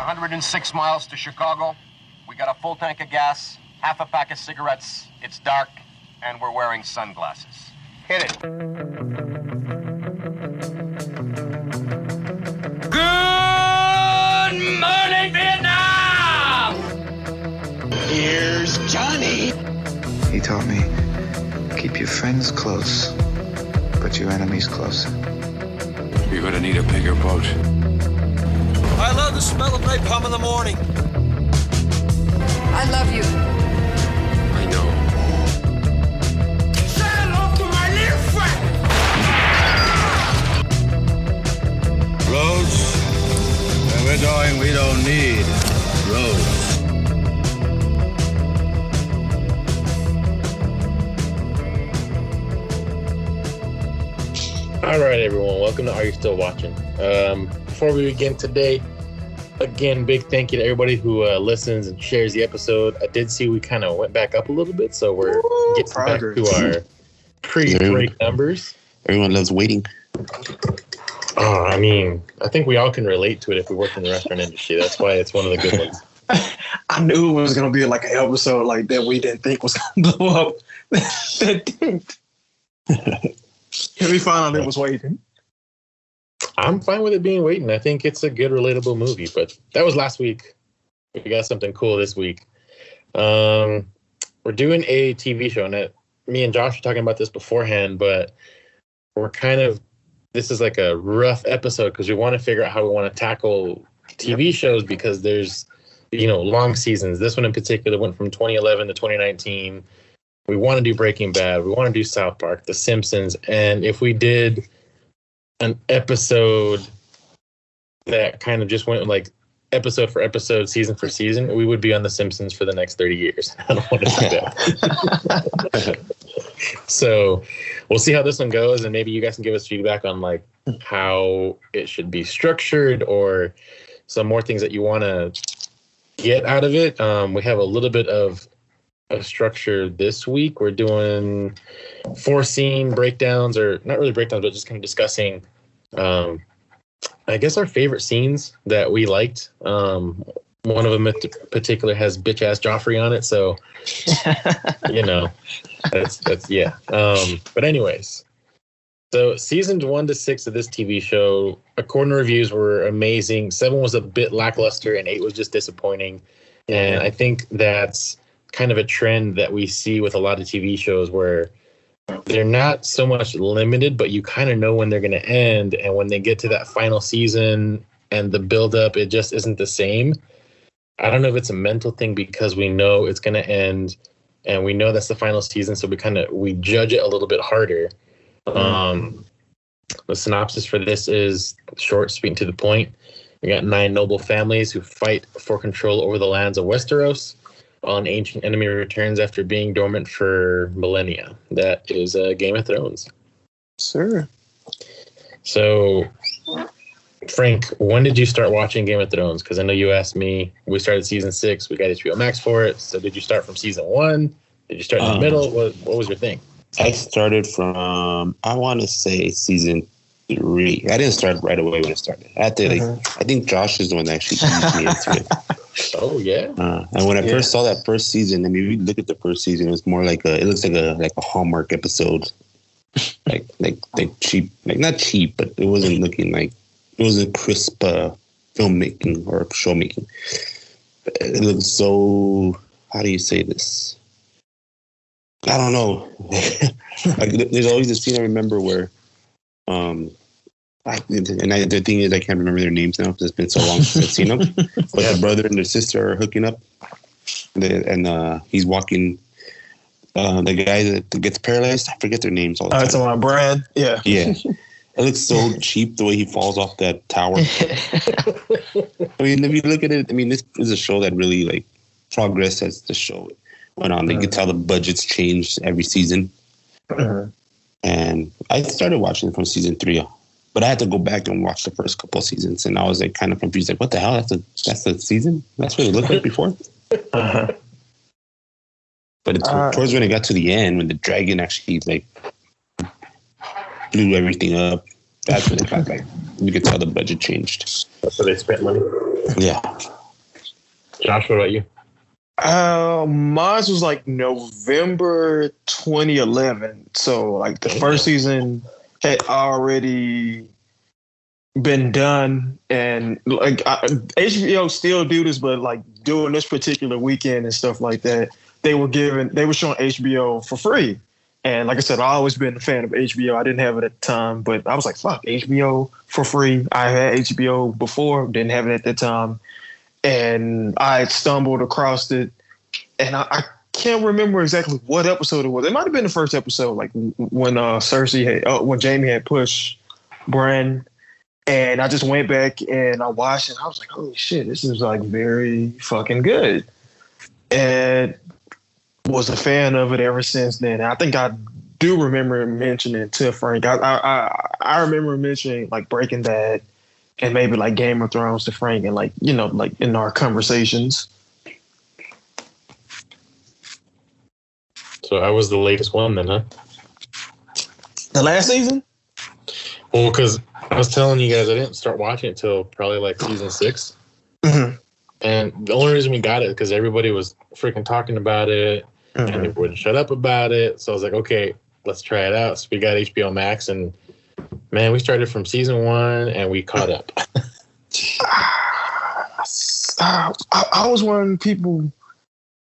[0.00, 1.76] 106 miles to Chicago.
[2.26, 5.06] We got a full tank of gas, half a pack of cigarettes.
[5.22, 5.68] It's dark,
[6.22, 7.70] and we're wearing sunglasses.
[8.08, 8.40] Hit it.
[8.40, 8.50] Good
[14.80, 16.76] morning, Vietnam!
[18.08, 19.52] Here's Johnny.
[20.32, 20.80] He taught me
[21.78, 23.12] keep your friends close,
[24.00, 25.10] but your enemies closer.
[26.32, 27.44] You're gonna need a bigger boat.
[29.00, 30.76] I love the smell of napalm in the morning.
[32.74, 33.22] I love you.
[34.60, 34.86] I know.
[36.86, 38.60] Say hello to my little friend!
[42.30, 42.76] Roads?
[43.88, 45.46] Where we're going, we don't need
[46.12, 46.58] roads.
[54.84, 55.60] All right, everyone.
[55.60, 56.74] Welcome to Are You Still Watching?
[57.00, 58.82] Um, before we begin today,
[59.60, 62.96] again, big thank you to everybody who uh, listens and shares the episode.
[63.02, 65.40] I did see we kind of went back up a little bit, so we're
[65.76, 66.82] getting back to our
[67.42, 68.74] pre-break numbers.
[69.06, 69.84] Everyone loves waiting.
[71.36, 74.02] Oh, I mean, I think we all can relate to it if we work in
[74.02, 74.76] the restaurant industry.
[74.76, 76.00] That's why it's one of the good ones.
[76.90, 79.76] I knew it was gonna be like an episode like that we didn't think was
[79.76, 80.54] gonna blow up.
[80.90, 82.18] that didn't.
[82.88, 85.18] and we found out it was waiting.
[86.60, 87.70] I'm fine with it being waiting.
[87.70, 89.28] I think it's a good, relatable movie.
[89.34, 90.54] But that was last week.
[91.14, 92.46] We got something cool this week.
[93.14, 93.90] Um,
[94.44, 95.94] we're doing a TV show, and it,
[96.26, 98.34] me and Josh were talking about this beforehand, but
[99.16, 99.80] we're kind of
[100.32, 103.12] this is like a rough episode because we want to figure out how we want
[103.12, 105.66] to tackle TV shows because there's
[106.12, 107.18] you know long seasons.
[107.18, 109.82] This one in particular went from 2011 to 2019.
[110.46, 111.64] We want to do Breaking Bad.
[111.64, 114.68] We want to do South Park, The Simpsons, and if we did
[115.60, 116.86] an episode
[118.06, 119.28] that kind of just went like
[119.72, 122.98] episode for episode, season for season, we would be on The Simpsons for the next
[122.98, 123.56] 30 years.
[123.68, 124.28] I don't want to do
[125.78, 125.98] that.
[126.88, 127.42] so
[127.88, 130.20] we'll see how this one goes, and maybe you guys can give us feedback on
[130.20, 130.46] like
[130.80, 133.54] how it should be structured or
[134.06, 135.32] some more things that you want to
[136.16, 137.00] get out of it.
[137.00, 138.46] Um, we have a little bit of
[139.10, 140.60] a structure this week.
[140.60, 141.56] We're doing
[142.18, 145.42] four scene breakdowns, or not really breakdowns, but just kind of discussing,
[145.96, 146.40] um,
[147.26, 149.50] I guess, our favorite scenes that we liked.
[149.64, 150.24] Um,
[150.62, 151.14] one of them in
[151.50, 153.56] particular has bitch ass Joffrey on it, so
[154.90, 155.28] you know,
[155.90, 156.74] that's that's yeah.
[156.88, 158.24] Um, but anyways,
[159.12, 163.50] so seasons one to six of this TV show, according to reviews, were amazing.
[163.50, 166.20] Seven was a bit lackluster, and eight was just disappointing.
[166.68, 168.16] And I think that's
[168.52, 171.50] kind of a trend that we see with a lot of TV shows where
[172.24, 175.74] they're not so much limited, but you kind of know when they're going to end.
[175.74, 179.66] And when they get to that final season and the buildup, it just isn't the
[179.66, 180.14] same.
[180.98, 183.96] I don't know if it's a mental thing because we know it's going to end
[184.44, 185.76] and we know that's the final season.
[185.76, 187.90] So we kind of, we judge it a little bit harder.
[188.46, 189.24] Um,
[190.06, 192.94] the synopsis for this is short, sweet, and to the point.
[193.42, 197.36] We got nine noble families who fight for control over the lands of Westeros
[197.80, 201.36] while an ancient enemy returns after being dormant for millennia.
[201.50, 203.08] That is uh, Game of Thrones.
[203.78, 204.28] Sir.
[205.42, 206.04] So,
[207.28, 209.42] Frank, when did you start watching Game of Thrones?
[209.42, 210.52] Because I know you asked me.
[210.66, 211.68] We started season six.
[211.70, 212.80] We got HBO Max for it.
[212.80, 214.34] So, did you start from season one?
[214.68, 215.50] Did you start in the Um, middle?
[215.50, 216.40] What, what was your thing?
[216.78, 219.86] I started from I want to say season
[220.28, 220.86] three.
[220.88, 222.28] I didn't start right away when it started.
[222.36, 222.82] I had to like
[223.18, 225.26] I think Josh is the one that actually eased me into it.
[225.94, 226.52] Oh yeah.
[226.58, 227.30] Uh, and when I Yeah.
[227.30, 229.68] first saw that first season, I mean, we look at the first season.
[229.68, 230.40] It was more like a.
[230.40, 232.30] It looks like a like a Hallmark episode,
[233.26, 236.52] like like like cheap, like not cheap, but it wasn't looking like
[236.98, 238.10] it wasn't crisp uh,
[238.54, 240.06] filmmaking or show making.
[241.20, 242.58] It looked so.
[242.92, 243.96] How do you say this?
[245.46, 246.08] I don't know.
[247.18, 248.90] like there's always a scene I remember where,
[249.68, 250.10] um,
[250.86, 253.50] I, and I, the thing is I can't remember their names now because it's been
[253.50, 254.38] so long since I've seen them.
[254.94, 256.58] But the brother and the sister are hooking up,
[257.54, 259.18] and, they- and uh, he's walking.
[260.16, 262.86] Uh, the guy that gets paralyzed, I forget their names all the Uh, time.
[262.86, 263.64] it's on Bran.
[263.74, 264.00] Yeah.
[264.04, 264.34] Yeah.
[264.96, 267.36] It looks so cheap the way he falls off that tower.
[267.38, 271.44] I mean, if you look at it, I mean, this is a show that really
[271.44, 271.64] like
[272.12, 273.30] progress as the show
[273.76, 274.10] went on.
[274.10, 276.28] You can tell the budgets changed every season.
[276.90, 277.26] Uh-huh.
[277.84, 280.04] And I started watching it from season three,
[280.52, 282.86] but I had to go back and watch the first couple of seasons, and I
[282.86, 283.68] was like kind of confused.
[283.68, 284.14] Like, what the hell?
[284.14, 285.42] That's a that's the season.
[285.58, 286.56] That's what it looked like before.
[287.12, 287.52] Uh-huh.
[289.24, 292.04] But it's Uh, towards when it got to the end, when the dragon actually like
[293.92, 294.86] blew everything up.
[295.26, 296.02] That's when it got like
[296.40, 297.68] you could tell the budget changed.
[298.10, 298.80] So they spent money.
[299.36, 299.60] Yeah.
[301.00, 301.64] Josh, what about you?
[302.38, 306.90] Uh, mine was like November 2011.
[306.94, 308.62] So like the first season
[309.00, 310.46] had already
[311.60, 313.78] been done, and like I,
[314.16, 318.30] HBO still do this, but like during this particular weekend and stuff like that,
[318.62, 321.00] they were giving they were showing HBO for free.
[321.42, 323.34] And like I said, I always been a fan of HBO.
[323.34, 326.66] I didn't have it at the time, but I was like, fuck, HBO for free.
[326.70, 329.40] I had HBO before, didn't have it at that time.
[330.04, 332.30] And I stumbled across it.
[332.98, 333.42] And I, I
[333.72, 335.66] can't remember exactly what episode it was.
[335.66, 339.08] It might have been the first episode, like when uh, Cersei had, uh, when Jaime
[339.08, 339.78] had pushed
[340.28, 340.86] Bran.
[341.46, 343.52] And I just went back and I watched it.
[343.56, 346.64] And I was like, holy shit, this is like very fucking good.
[347.50, 348.14] And
[349.06, 350.80] was a fan of it ever since then.
[350.80, 351.32] I think I
[351.78, 353.66] do remember mentioning it to Frank.
[353.66, 356.62] I, I I remember mentioning like Breaking Bad
[357.18, 360.12] and maybe like Game of Thrones to Frank and like you know like in our
[360.12, 361.08] conversations.
[365.10, 366.42] So I was the latest one then, huh?
[368.12, 368.80] The last season?
[369.92, 370.38] Well, because
[370.70, 373.96] I was telling you guys I didn't start watching it till probably like season 6
[374.44, 374.78] Mhm.
[375.20, 378.86] and the only reason we got it because everybody was freaking talking about it,
[379.16, 379.34] Mm-hmm.
[379.34, 380.80] and they wouldn't shut up about it.
[380.80, 381.54] So I was like, okay,
[381.84, 382.60] let's try it out.
[382.60, 383.92] So we got HBO Max, and
[384.70, 387.10] man, we started from season one, and we caught up.
[390.00, 390.32] I,
[390.72, 391.92] I was one of the people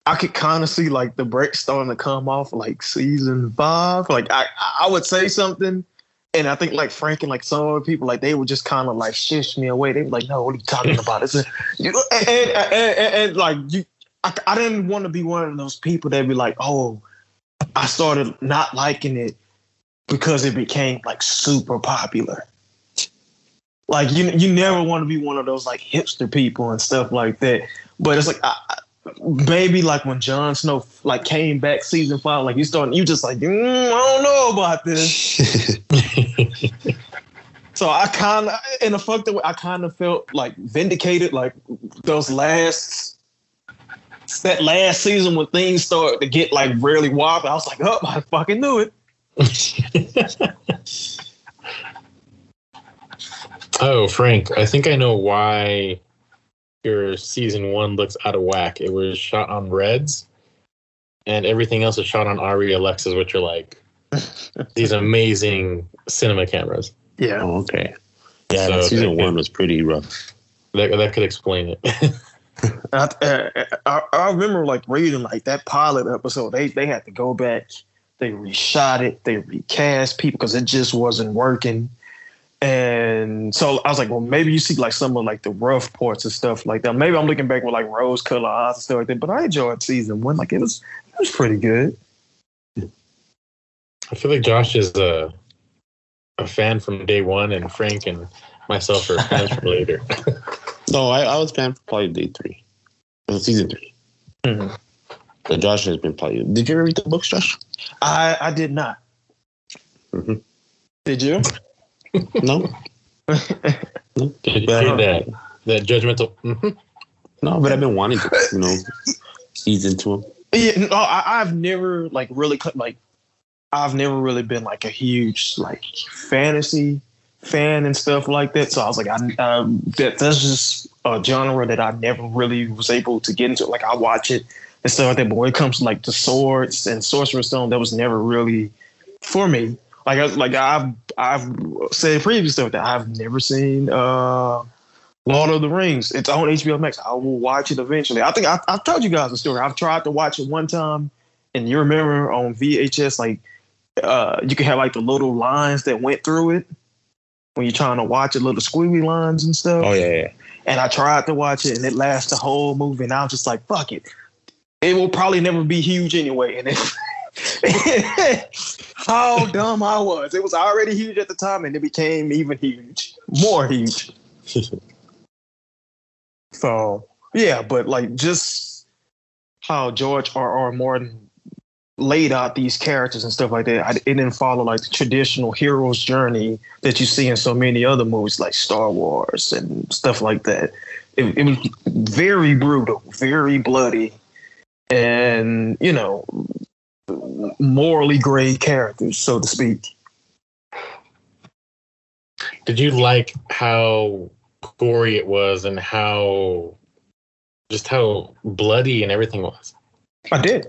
[0.09, 4.09] I could kind of see like the break starting to come off like season five.
[4.09, 4.45] Like I,
[4.81, 5.85] I would say something,
[6.33, 8.89] and I think like Frank and like some other people like they would just kind
[8.89, 9.93] of like shish me away.
[9.93, 11.43] They were like, "No, what are you talking about?" It's a,
[11.77, 13.85] you know, and, and, and, and, like you,
[14.23, 16.99] I, I didn't want to be one of those people that be like, "Oh,
[17.75, 19.35] I started not liking it
[20.07, 22.47] because it became like super popular."
[23.87, 27.11] Like you, you never want to be one of those like hipster people and stuff
[27.11, 27.61] like that.
[27.99, 28.79] But it's like I, I-
[29.47, 33.23] maybe like when Jon Snow like came back season five, like you started, you just
[33.23, 35.79] like mm, I don't know about this.
[37.79, 41.31] So I kind of, in a fucked up way, I kind of felt like vindicated.
[41.31, 41.53] Like
[42.03, 43.17] those last,
[44.43, 47.99] that last season when things started to get like really wobbly, I was like, oh,
[48.03, 48.93] I fucking knew it.
[53.79, 56.01] oh, Frank, I think I know why
[56.83, 58.79] your season one looks out of whack.
[58.81, 60.27] It was shot on Reds,
[61.25, 63.81] and everything else is shot on Arri Alexas, which are like
[64.75, 66.91] these amazing cinema cameras.
[67.17, 67.41] Yeah.
[67.41, 67.93] Oh, okay.
[68.51, 70.33] Yeah, So season that- one was pretty rough.
[70.73, 72.13] That, that could explain it.
[72.93, 73.49] I, uh,
[73.85, 76.51] I, I remember like reading like that pilot episode.
[76.51, 77.71] They they had to go back.
[78.19, 79.23] They reshot it.
[79.23, 81.89] They recast people because it just wasn't working.
[82.61, 85.93] And so I was like, well, maybe you see like some of like the rough
[85.93, 86.93] parts and stuff like that.
[86.93, 89.19] Maybe I'm looking back with like rose color eyes and stuff like that.
[89.19, 90.35] But I enjoyed season one.
[90.35, 91.95] Like it was it was pretty good.
[94.11, 95.33] I feel like Josh is a
[96.37, 98.27] a fan from day one, and Frank and
[98.67, 100.01] myself are fans from later.
[100.91, 102.63] No, I, I was fan for probably day three.
[103.27, 103.93] It season 3
[104.45, 104.75] Mhm.
[105.43, 106.43] But Josh has been probably.
[106.43, 107.55] Did you ever read the books, Josh?
[108.01, 108.97] I I did not.
[110.11, 110.41] Mhm.
[111.05, 111.41] Did you?
[112.43, 112.67] No,
[113.27, 115.27] Did you see that
[115.65, 116.33] that judgmental?
[116.43, 116.75] mhm.
[117.43, 118.75] no, but I've been wanting to, you know,
[119.65, 120.31] ease into them.
[120.53, 122.97] Yeah, no, I, I've never like really cut- like
[123.71, 127.01] I've never really been like a huge like fantasy
[127.41, 128.71] fan and stuff like that.
[128.71, 132.67] So I was like, I um, that that's just a genre that I never really
[132.67, 133.65] was able to get into.
[133.65, 134.43] Like I watch it
[134.83, 137.69] and stuff like that, but when it comes to like the swords and sorcerer stone,
[137.69, 138.71] that was never really
[139.21, 139.77] for me.
[140.09, 141.55] Like I like I've I've
[141.91, 144.63] said previously that I've never seen uh
[145.27, 146.11] Lord of the Rings.
[146.11, 146.97] It's on HBO Max.
[147.05, 148.23] I will watch it eventually.
[148.23, 149.59] I think I, I've told you guys the story.
[149.59, 151.11] I've tried to watch it one time,
[151.53, 153.39] and you remember on VHS, like
[154.01, 156.67] uh, you could have like the little lines that went through it
[157.53, 159.85] when you're trying to watch it, little squiggly lines and stuff.
[159.85, 160.31] Oh yeah, yeah.
[160.65, 163.03] And I tried to watch it, and it lasts the whole movie.
[163.03, 164.07] And I was just like, "Fuck it."
[164.81, 166.57] It will probably never be huge anyway.
[166.57, 166.79] And it,
[169.05, 170.33] how dumb I was!
[170.33, 174.11] It was already huge at the time, and it became even huge, more huge.
[176.51, 178.87] So yeah, but like just
[179.61, 180.57] how George R.
[180.57, 180.71] R.
[180.71, 181.29] Martin
[181.97, 185.51] laid out these characters and stuff like that, I, it didn't follow like the traditional
[185.51, 190.21] hero's journey that you see in so many other movies like Star Wars and stuff
[190.21, 190.71] like that.
[191.17, 194.13] It, it was very brutal, very bloody,
[194.89, 196.25] and you know,
[197.59, 199.95] morally gray characters, so to speak.
[202.65, 204.29] Did you like how
[204.77, 206.75] gory it was and how
[207.69, 209.73] just how bloody and everything was.
[210.31, 210.67] I did.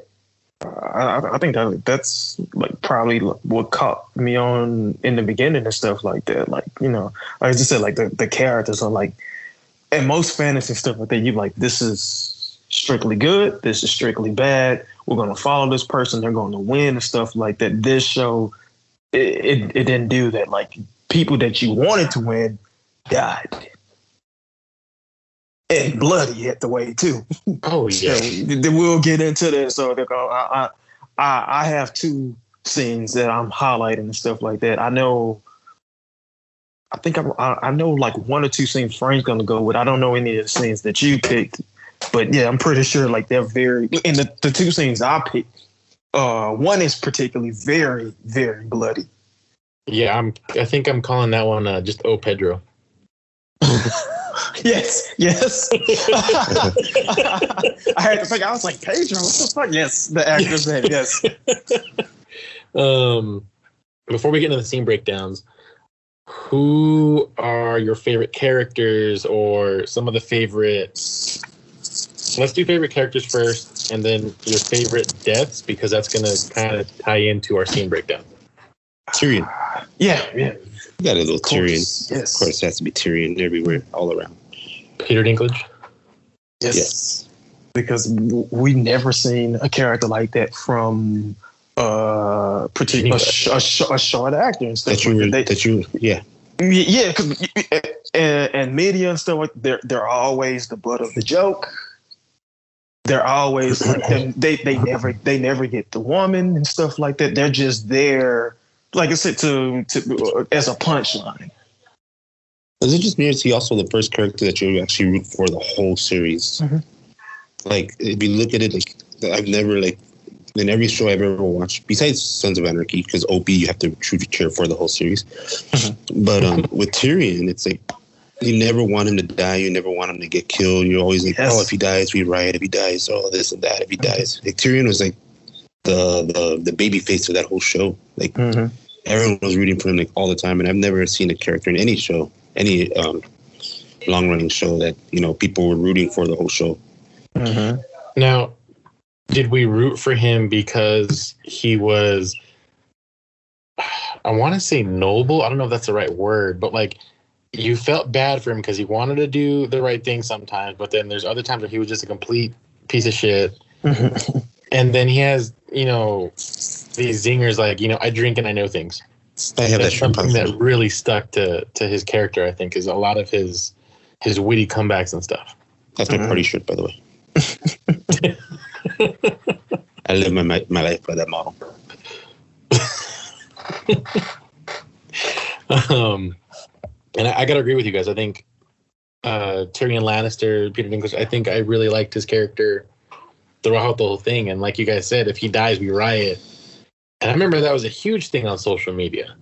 [0.63, 5.65] Uh, I, I think that that's like probably what caught me on in the beginning
[5.65, 6.49] and stuff like that.
[6.49, 9.15] Like you know, like I just said, like the, the characters are like,
[9.91, 14.31] and most fantasy stuff like that, you like this is strictly good, this is strictly
[14.31, 14.87] bad.
[15.11, 17.83] We're gonna follow this person, they're gonna win and stuff like that.
[17.83, 18.55] This show,
[19.13, 20.49] it, it, it didn't do that.
[20.49, 22.59] Like people that you wanted to win
[23.09, 23.49] died.
[25.69, 27.27] And bloody at the way too.
[27.65, 28.15] Oh yeah.
[28.15, 29.73] So then we'll get into that.
[29.73, 30.69] So I,
[31.19, 34.79] I, I have two scenes that I'm highlighting and stuff like that.
[34.79, 35.43] I know.
[36.93, 39.75] I think I, I know like one or two scenes Frank's gonna go with.
[39.75, 41.61] I don't know any of the scenes that you picked,
[42.13, 43.89] but yeah, I'm pretty sure like they're very.
[44.05, 45.67] And the, the two scenes I picked,
[46.15, 49.07] uh, one is particularly very very bloody.
[49.87, 50.35] Yeah, I'm.
[50.51, 52.63] I think I'm calling that one uh, just O Pedro.
[54.65, 55.69] yes, yes.
[55.73, 55.77] I
[57.99, 58.43] had to think.
[58.43, 59.73] I was like, Pedro, what the fuck?
[59.73, 60.85] Yes, the actor's name.
[60.91, 61.25] Yes.
[62.75, 63.47] Um,
[64.07, 65.45] before we get into the scene breakdowns,
[66.29, 70.99] who are your favorite characters or some of the favorite?
[72.39, 76.77] Let's do favorite characters first, and then your favorite deaths because that's going to kind
[76.77, 78.23] of tie into our scene breakdown.
[79.11, 79.51] Tyrion.
[79.99, 80.55] Yeah, yeah.
[80.99, 82.11] You got a little course, Tyrion.
[82.11, 82.35] yes.
[82.35, 84.37] Of course, it has to be Tyrion everywhere, all around.
[84.99, 85.63] Peter Dinklage.
[86.61, 86.77] Yes.
[86.77, 87.29] Yes.
[87.73, 91.37] Because w- we never seen a character like that from
[91.77, 94.95] uh particular a, sh- a, sh- a short actor and stuff.
[94.97, 95.47] That you, like that.
[95.47, 96.23] They- that you, yeah.
[96.63, 97.49] Yeah, because
[98.13, 101.73] and, and media and stuff like they're they're always the butt of the joke.
[103.11, 107.19] They're always like them, they they never they never get the woman and stuff like
[107.19, 107.35] that.
[107.35, 108.55] They're just there,
[108.95, 111.51] like I said, to to as a punchline.
[112.81, 115.49] Is it just me is he also the first character that you actually root for
[115.49, 116.61] the whole series?
[116.61, 116.85] Mhm.
[117.65, 118.95] Like, if you look at it, like,
[119.35, 119.99] I've never, like,
[120.55, 123.91] in every show I've ever watched, besides Sons of Anarchy, because OP you have to
[123.97, 125.25] truly cheer for the whole series.
[126.15, 127.83] But um, with Tyrion, it's like,
[128.41, 129.57] you never want him to die.
[129.57, 130.87] You never want him to get killed.
[130.87, 131.53] You're always like, Yes.
[131.55, 132.55] oh, if he dies, we riot.
[132.57, 133.83] If he dies, oh, this and that.
[133.83, 135.15] If he dies, like Tyrion was like
[135.85, 137.97] the the the baby face of that whole show.
[138.17, 138.75] Like Mm-hmm.
[139.07, 141.71] everyone was rooting for him like all the time, and I've never seen a character
[141.71, 143.23] in any show, any um,
[144.07, 146.79] long running show that you know people were rooting for the whole show.
[147.37, 147.81] Mm-hmm.
[148.17, 148.53] Now,
[149.29, 152.35] did we root for him because he was?
[154.25, 155.43] I want to say noble.
[155.43, 156.99] I don't know if that's the right word, but like
[157.53, 160.91] you felt bad for him because he wanted to do the right thing sometimes, but
[160.91, 162.55] then there's other times where he was just a complete
[162.89, 163.59] piece of shit.
[164.73, 168.53] And then he has, you know, these zingers like, you know, I drink and I
[168.53, 169.03] know things.
[169.59, 170.15] I have that That's shirt.
[170.15, 172.45] something that really stuck to to his character.
[172.45, 173.75] I think is a lot of his
[174.21, 175.57] his witty comebacks and stuff.
[175.97, 177.03] That's my party shirt, by the way.
[180.07, 181.55] I live my, my my life by that model.
[185.91, 186.37] um,
[187.21, 188.09] and I, I gotta agree with you guys.
[188.09, 188.47] I think
[189.25, 191.15] uh, Tyrion Lannister, Peter Dinklage.
[191.15, 192.87] I think I really liked his character
[193.63, 194.49] throughout the whole thing.
[194.49, 196.41] And like you guys said, if he dies, we riot.
[197.21, 199.37] And I remember that was a huge thing on social media.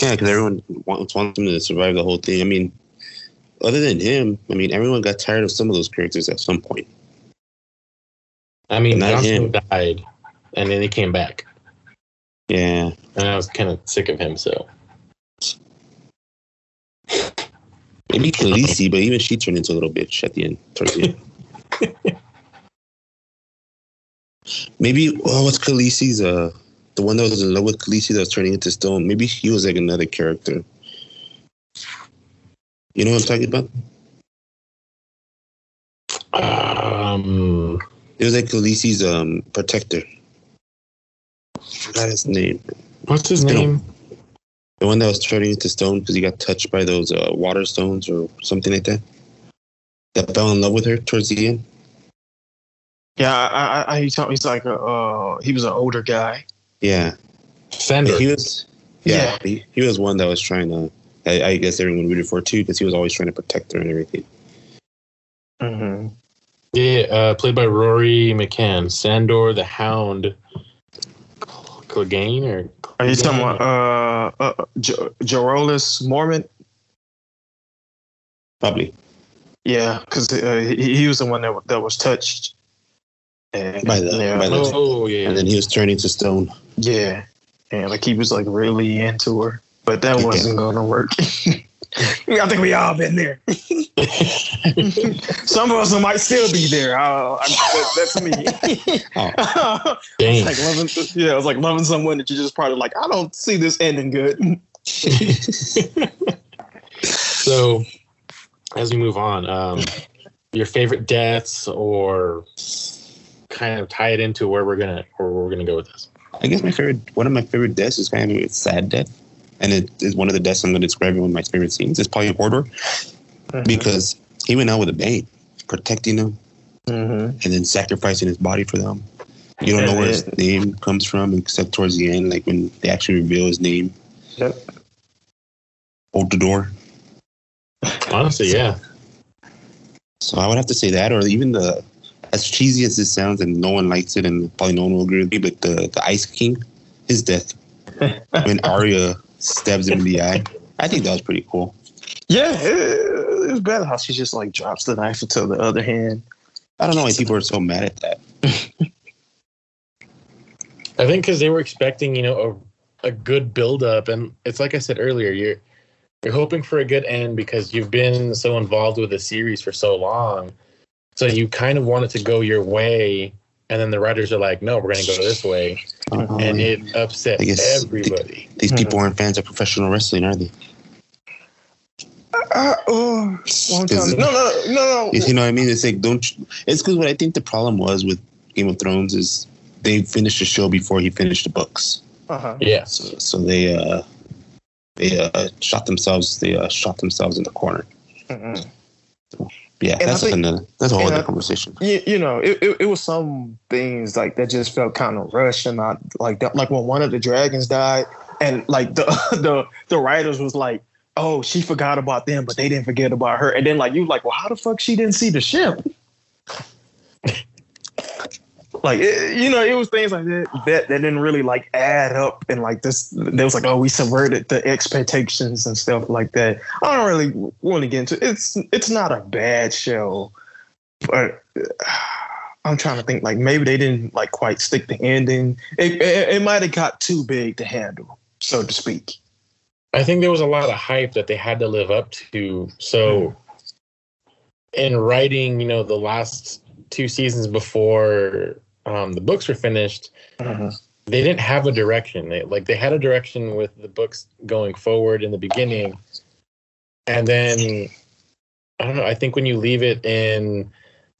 [0.00, 2.40] Yeah, because everyone wants, wants him to survive the whole thing.
[2.40, 2.72] I mean,
[3.60, 6.62] other than him, I mean, everyone got tired of some of those characters at some
[6.62, 6.86] point.
[8.70, 10.02] I mean, Jon died,
[10.54, 11.44] and then he came back,
[12.48, 14.38] Yeah, and I was kind of sick of him.
[14.38, 14.66] So
[18.12, 20.58] maybe Khaleesi, but even she turned into a little bitch at the end.
[20.74, 21.20] Towards the end.
[24.80, 26.50] maybe oh, what's Khaleesi's uh
[26.96, 29.06] the one that was in love with Khaleesi that was turning into stone?
[29.06, 30.64] Maybe he was like another character.
[32.94, 33.70] You know what I'm talking about?
[36.34, 37.78] um,
[38.18, 40.02] It was like Khaleesi's um protector.
[41.60, 42.60] I forgot his name.
[43.06, 43.82] what's his You know, name?
[44.82, 47.64] The one that was turning into stone because he got touched by those uh, water
[47.64, 49.00] stones or something like that.
[50.14, 51.62] That fell in love with her towards the end.
[53.16, 56.02] Yeah, I, I, I, he told me he's like a, uh, he was an older
[56.02, 56.46] guy.
[56.80, 57.14] Yeah,
[57.70, 58.18] Sandor.
[58.18, 58.66] he was.
[59.04, 60.90] Yeah, He, he was one that was trying to.
[61.26, 63.78] I, I guess everyone rooted for too because he was always trying to protect her
[63.78, 64.24] and everything.
[65.60, 66.08] Mm-hmm.
[66.72, 68.90] Yeah, uh, played by Rory McCann.
[68.90, 70.34] Sandor the Hound.
[71.92, 76.48] Clegane or Are you talking about uh, uh, jo- Jorah Mormont?
[78.60, 78.94] Probably
[79.64, 82.54] Yeah, because uh, he, he was the one that that was touched.
[83.52, 85.28] And, by the yeah, by the, Oh yeah.
[85.28, 86.50] and then he was turning to stone.
[86.76, 87.26] yeah,
[87.70, 91.10] and like he was like really into her, but that wasn't gonna work.
[91.96, 93.40] I think we all been there.
[95.44, 96.98] Some of us might still be there.
[96.98, 98.32] Uh, I, that, that's me.
[99.14, 99.96] Oh.
[100.18, 100.44] Dang.
[100.46, 102.92] like loving, yeah, it was like loving someone that you just probably like.
[102.96, 104.60] I don't see this ending good.
[107.42, 107.84] So,
[108.76, 109.80] as we move on, um,
[110.52, 112.44] your favorite deaths, or
[113.50, 116.08] kind of tie it into where we're gonna where we're gonna go with this.
[116.40, 119.21] I guess my favorite, one of my favorite deaths is kind of a sad death,
[119.62, 121.42] and it is one of the deaths I'm going to describe in one of my
[121.42, 121.98] favorite scenes.
[121.98, 122.68] It's probably Hodor
[123.64, 124.16] because
[124.46, 125.26] he went out with a bang,
[125.68, 126.38] protecting them
[126.88, 127.38] Mm-hmm.
[127.44, 129.04] and then sacrificing his body for them.
[129.60, 132.88] You don't know where his name comes from except towards the end, like when they
[132.88, 133.94] actually reveal his name.
[134.36, 134.56] Yep.
[136.12, 136.70] Hold the door.
[138.10, 138.78] Honestly, yeah.
[140.20, 141.84] So I would have to say that, or even the,
[142.32, 145.04] as cheesy as this sounds, and no one likes it, and probably no one will
[145.04, 146.56] agree with me, but the the Ice King,
[147.06, 147.54] his death,
[148.44, 150.44] when Arya stabs him in the eye,
[150.78, 151.74] I think that was pretty cool.
[152.28, 155.82] Yeah, it, it was bad how she just like drops the knife into the other
[155.82, 156.22] hand.
[156.78, 158.20] I don't know why people are so mad at that.
[160.98, 162.60] I think because they were expecting, you know,
[163.02, 165.56] a, a good build up, and it's like I said earlier, you're
[166.22, 169.72] you're hoping for a good end because you've been so involved with the series for
[169.72, 170.52] so long,
[171.16, 173.32] so you kind of want it to go your way,
[173.68, 176.60] and then the writers are like, no, we're going to go this way, Um, and
[176.60, 178.48] it upset I guess everybody.
[178.56, 180.50] these people aren't fans of professional wrestling, are they?
[182.54, 183.38] Uh, oh,
[183.70, 184.10] one time.
[184.10, 185.10] It- No, no, no, no.
[185.12, 185.68] You know what I mean?
[185.68, 186.36] It's like don't.
[186.38, 188.20] you- It's because what I think the problem was with
[188.54, 189.46] Game of Thrones is
[189.82, 192.02] they finished the show before he finished the books.
[192.28, 192.56] Uh-huh.
[192.60, 194.02] Yeah, So, so they uh
[194.96, 196.40] they uh shot themselves.
[196.40, 197.84] They uh, shot themselves in the corner.
[198.28, 198.66] Mhm.
[199.82, 200.64] Yeah, And that's think- another.
[200.78, 201.76] That's a whole other I- conversation.
[201.80, 205.32] you, you know, it, it, it was some things like that just felt kind of
[205.34, 206.54] rushed and not like that.
[206.54, 208.06] Like when one of the dragons died,
[208.40, 210.82] and like the the the writers was like,
[211.16, 214.06] "Oh, she forgot about them, but they didn't forget about her." And then like you
[214.06, 215.84] like, well, how the fuck she didn't see the ship?
[218.82, 222.16] like it, you know, it was things like that that that didn't really like add
[222.16, 226.32] up, and like this, there was like, oh, we subverted the expectations and stuff like
[226.32, 226.60] that.
[226.82, 230.32] I don't really want to get into it's it's not a bad show,
[231.08, 231.42] but
[232.64, 235.58] I'm trying to think like maybe they didn't like quite stick the ending.
[235.78, 239.16] It it, it might have got too big to handle, so to speak.
[239.94, 242.68] I think there was a lot of hype that they had to live up to.
[242.78, 243.36] So,
[244.26, 244.34] mm-hmm.
[244.72, 250.10] in writing, you know, the last two seasons before um, the books were finished,
[251.06, 252.28] they didn't have a direction.
[252.28, 255.98] They like they had a direction with the books going forward in the beginning,
[257.06, 257.88] and then
[258.80, 259.06] I don't know.
[259.06, 260.70] I think when you leave it in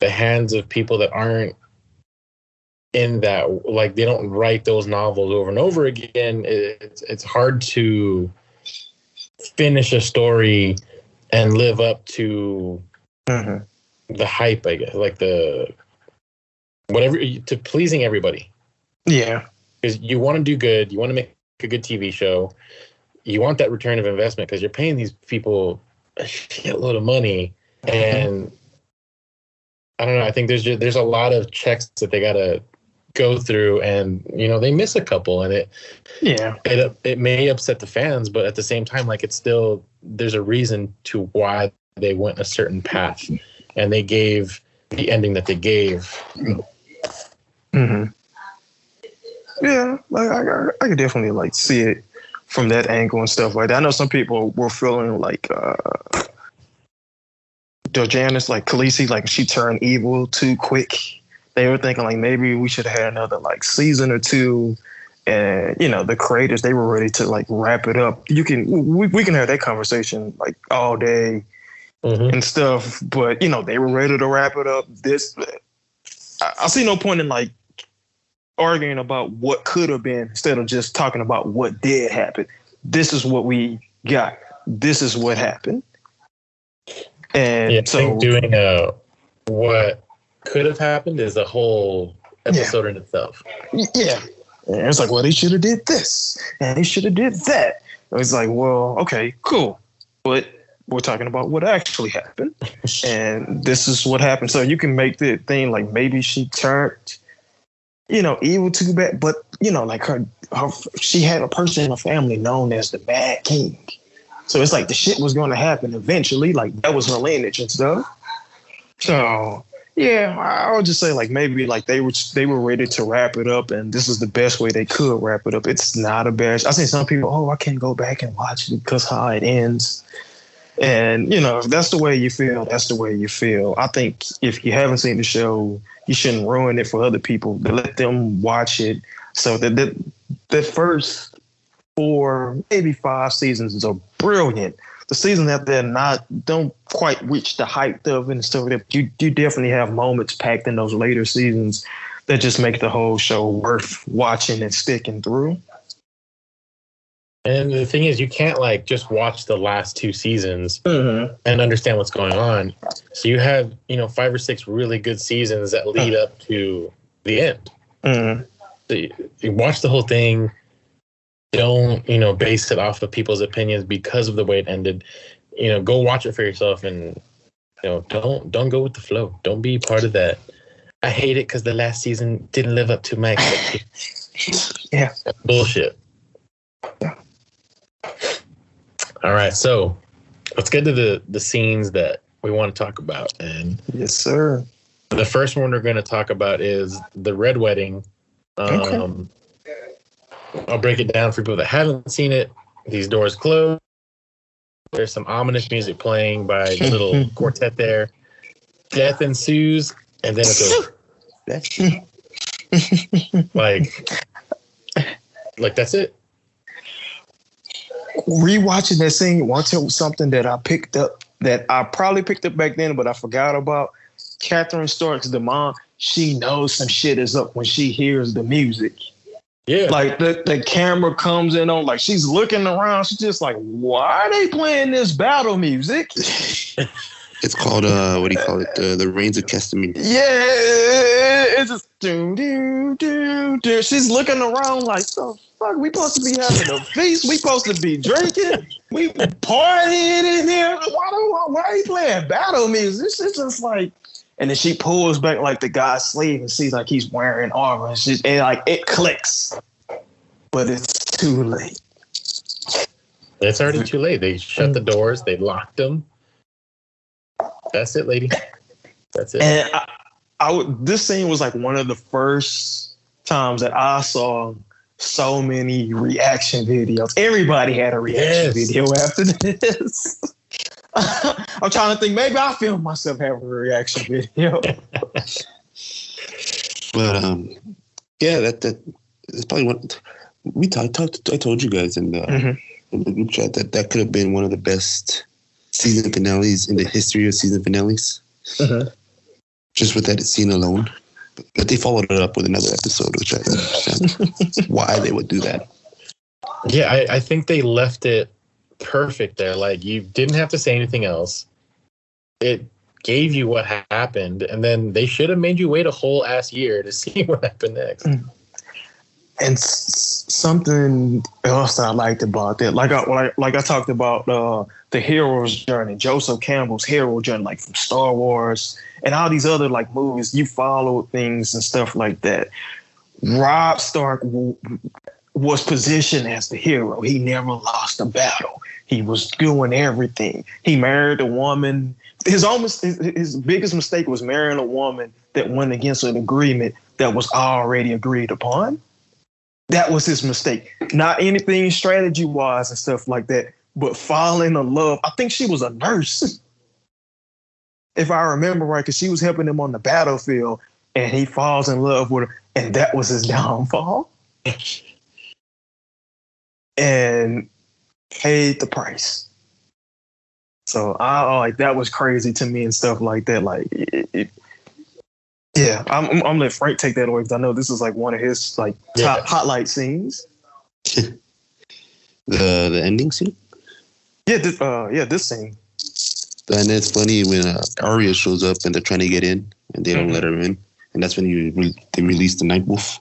[0.00, 1.56] the hands of people that aren't
[2.92, 7.60] in that, like they don't write those novels over and over again, it's it's hard
[7.62, 8.30] to
[9.56, 10.76] finish a story
[11.32, 12.82] and live up to
[14.08, 14.66] the hype.
[14.66, 15.72] I guess like the
[16.92, 18.50] whatever to pleasing everybody
[19.06, 19.46] Yeah.
[19.80, 22.52] because you want to do good, you want to make a good TV show,
[23.24, 25.80] you want that return of investment because you're paying these people
[26.16, 28.52] a shitload of money, and
[29.98, 30.24] I don't know.
[30.24, 32.62] I think there's just, there's a lot of checks that they gotta
[33.14, 35.68] go through, and you know they miss a couple, and it
[36.20, 36.56] Yeah.
[36.64, 40.34] it it may upset the fans, but at the same time, like it's still there's
[40.34, 43.30] a reason to why they went a certain path,
[43.76, 46.20] and they gave the ending that they gave.
[47.72, 48.04] Hmm
[49.62, 52.04] Yeah, like I, I, I could definitely like see it
[52.46, 53.76] from that angle and stuff like that.
[53.76, 55.74] I know some people were feeling like uh
[57.92, 60.94] Janice, like Khaleesi, like she turned evil too quick.
[61.54, 64.76] They were thinking like maybe we should have had another like season or two.
[65.26, 68.28] And you know the creators, they were ready to like wrap it up.
[68.28, 71.44] You can we, we can have that conversation like all day
[72.04, 72.32] Mhm.
[72.32, 73.00] and stuff.
[73.02, 74.86] But you know, they were ready to wrap it up.
[74.88, 75.36] This,
[76.40, 77.50] I, I see no point in like
[78.62, 82.46] arguing about what could have been instead of just talking about what did happen.
[82.84, 84.38] This is what we got.
[84.66, 85.82] This is what happened.
[87.34, 88.92] And Yeah, I so, think doing a
[89.48, 90.02] what
[90.44, 93.42] could have happened is a whole episode in itself.
[93.72, 94.20] yeah,
[94.66, 97.82] and it's like, well, they should have did this, and they should have did that.
[98.10, 99.80] And It's like, well, okay, cool,
[100.22, 100.46] but
[100.88, 102.54] we're talking about what actually happened,
[103.04, 104.50] and this is what happened.
[104.50, 107.16] So you can make the thing like maybe she turned,
[108.12, 110.68] you know, evil too bad, but you know, like her, her,
[111.00, 113.78] she had a person in her family known as the Mad King.
[114.46, 116.52] So it's like the shit was going to happen eventually.
[116.52, 118.06] Like that was her lineage and stuff.
[118.98, 119.64] So
[119.96, 123.38] yeah, I would just say like maybe like they were they were ready to wrap
[123.38, 125.66] it up, and this is the best way they could wrap it up.
[125.66, 126.66] It's not a bad.
[126.66, 129.42] I seen some people, oh, I can't go back and watch it because how it
[129.42, 130.04] ends.
[130.80, 133.74] And you know, if that's the way you feel, that's the way you feel.
[133.76, 137.58] I think if you haven't seen the show, you shouldn't ruin it for other people.
[137.58, 139.02] Let them watch it.
[139.34, 139.94] So that the,
[140.48, 141.38] the first
[141.96, 144.76] four, maybe five seasons are brilliant.
[145.08, 148.68] The season that they're not don't quite reach the height of and stuff.
[148.68, 151.84] That you you definitely have moments packed in those later seasons
[152.26, 155.60] that just make the whole show worth watching and sticking through.
[157.44, 160.80] And the thing is, you can't like just watch the last two seasons
[161.44, 162.72] and understand what's going on.
[163.12, 166.92] So you have, you know, five or six really good seasons that lead up to
[167.24, 167.70] the end.
[168.04, 168.46] Mhm.
[168.88, 170.52] So you, you watch the whole thing.
[171.52, 175.04] Don't, you know, base it off of people's opinions because of the way it ended.
[175.56, 177.20] You know, go watch it for yourself and
[177.82, 179.38] you know, don't don't go with the flow.
[179.42, 180.38] Don't be part of that.
[181.02, 184.88] I hate it because the last season didn't live up to my expectations.
[184.92, 185.12] Yeah.
[185.44, 185.98] Bullshit.
[189.22, 189.96] All right, so
[190.56, 193.32] let's get to the the scenes that we want to talk about.
[193.40, 194.64] And Yes, sir.
[195.10, 198.04] the first one we're going to talk about is the red wedding.
[198.56, 199.30] Um,
[199.66, 200.64] Okay.
[200.68, 202.50] I'll break it down for people that haven't seen it.
[202.86, 203.78] These doors close.
[204.92, 208.10] There's some ominous music playing by the little quartet there.
[208.90, 210.90] Death ensues, and then it goes
[213.54, 214.08] like,
[215.58, 216.14] like that's it.
[218.26, 222.44] Rewatching that scene, want to tell something that I picked up that I probably picked
[222.44, 223.92] up back then, but I forgot about.
[224.40, 225.74] Catherine Stark's the mom.
[225.98, 228.94] She knows some shit is up when she hears the music.
[229.66, 233.04] Yeah, Like the, the camera comes in on, like she's looking around.
[233.04, 236.10] She's just like, why are they playing this battle music?
[237.42, 238.72] It's called uh, what do you call it?
[238.76, 239.96] The the Rains of Castamere.
[239.96, 243.82] Yeah, it's just do do do do.
[243.82, 247.28] She's looking around like, the fuck, we supposed to be having a feast.
[247.28, 248.66] We supposed to be drinking.
[248.92, 250.76] We partying in here.
[250.76, 253.04] Why do why are you playing battle music?
[253.04, 253.92] This is just like.
[254.38, 257.88] And then she pulls back like the guy's sleeve and sees like he's wearing armor
[257.88, 259.56] and, she's, and like it clicks,
[260.50, 261.80] but it's too late.
[263.40, 264.20] it's already too late.
[264.20, 265.22] They shut the doors.
[265.22, 266.04] They locked them.
[267.72, 268.30] That's it, lady.
[269.14, 269.42] That's it.
[269.42, 269.86] And I,
[270.40, 274.54] I would, this scene was like one of the first times that I saw
[274.98, 277.12] so many reaction videos.
[277.16, 278.54] Everybody had a reaction Yes.
[278.54, 280.20] video after this.
[280.94, 282.14] I'm trying to think.
[282.14, 284.60] Maybe I filmed myself having a reaction video.
[286.94, 287.48] But um,
[288.20, 288.78] yeah, that that
[289.28, 289.88] is probably one.
[290.44, 291.00] We talked.
[291.32, 292.60] I told you guys in the, Mhm.
[292.92, 295.24] in the group chat that that could have been one of the best
[295.72, 298.20] season finales in the history of season finales.
[298.58, 298.92] Mhm.
[299.74, 300.90] Just with that scene alone.
[301.54, 305.28] But they followed it up with another episode, which I don't understand why they would
[305.28, 305.66] do that.
[306.68, 308.30] Yeah, I, I think they left it
[308.80, 309.56] perfect there.
[309.56, 311.46] Like you didn't have to say anything else.
[312.40, 312.66] It
[313.02, 316.52] gave you what happened, and then they should have made you wait a whole ass
[316.52, 318.04] year to see what happened next.
[318.04, 324.28] And s- something else I liked about that, like I like, like I talked about
[324.28, 329.46] uh, the hero's journey, Joseph Campbell's hero journey, like from Star Wars and all these
[329.46, 330.34] other like movies.
[330.34, 332.48] You follow things and stuff like that.
[333.22, 334.56] Rob Stark w-
[335.34, 337.00] was positioned as the hero.
[337.00, 338.62] He never lost a battle.
[338.86, 340.44] He was doing everything.
[340.62, 341.94] He married a woman.
[342.26, 346.74] His almost his, his biggest mistake was marrying a woman that went against an agreement
[346.98, 348.80] that was already agreed upon.
[349.70, 350.70] That was his mistake.
[350.92, 354.98] Not anything strategy wise and stuff like that, but falling in love.
[355.04, 356.40] I think she was a nurse,
[357.96, 360.60] if I remember right, because she was helping him on the battlefield,
[360.94, 364.10] and he falls in love with her, and that was his downfall.
[366.76, 367.48] and
[368.10, 369.28] paid the price.
[370.66, 373.42] So I like that was crazy to me and stuff like that.
[373.42, 374.30] Like, it, it,
[375.56, 378.14] yeah, I'm, I'm, let Frank take that away because I know this is like one
[378.14, 379.24] of his like top Yeah.
[379.26, 380.26] highlight scenes.
[382.28, 383.34] The the ending scene.
[384.26, 385.56] Yeah, this, uh, yeah, this scene.
[386.50, 389.84] And it's funny when uh, Arya shows up and they're trying to get in and
[389.84, 390.12] they don't Mhm.
[390.12, 390.56] let her in,
[390.94, 393.00] and that's when you re- they release the Night Wolf.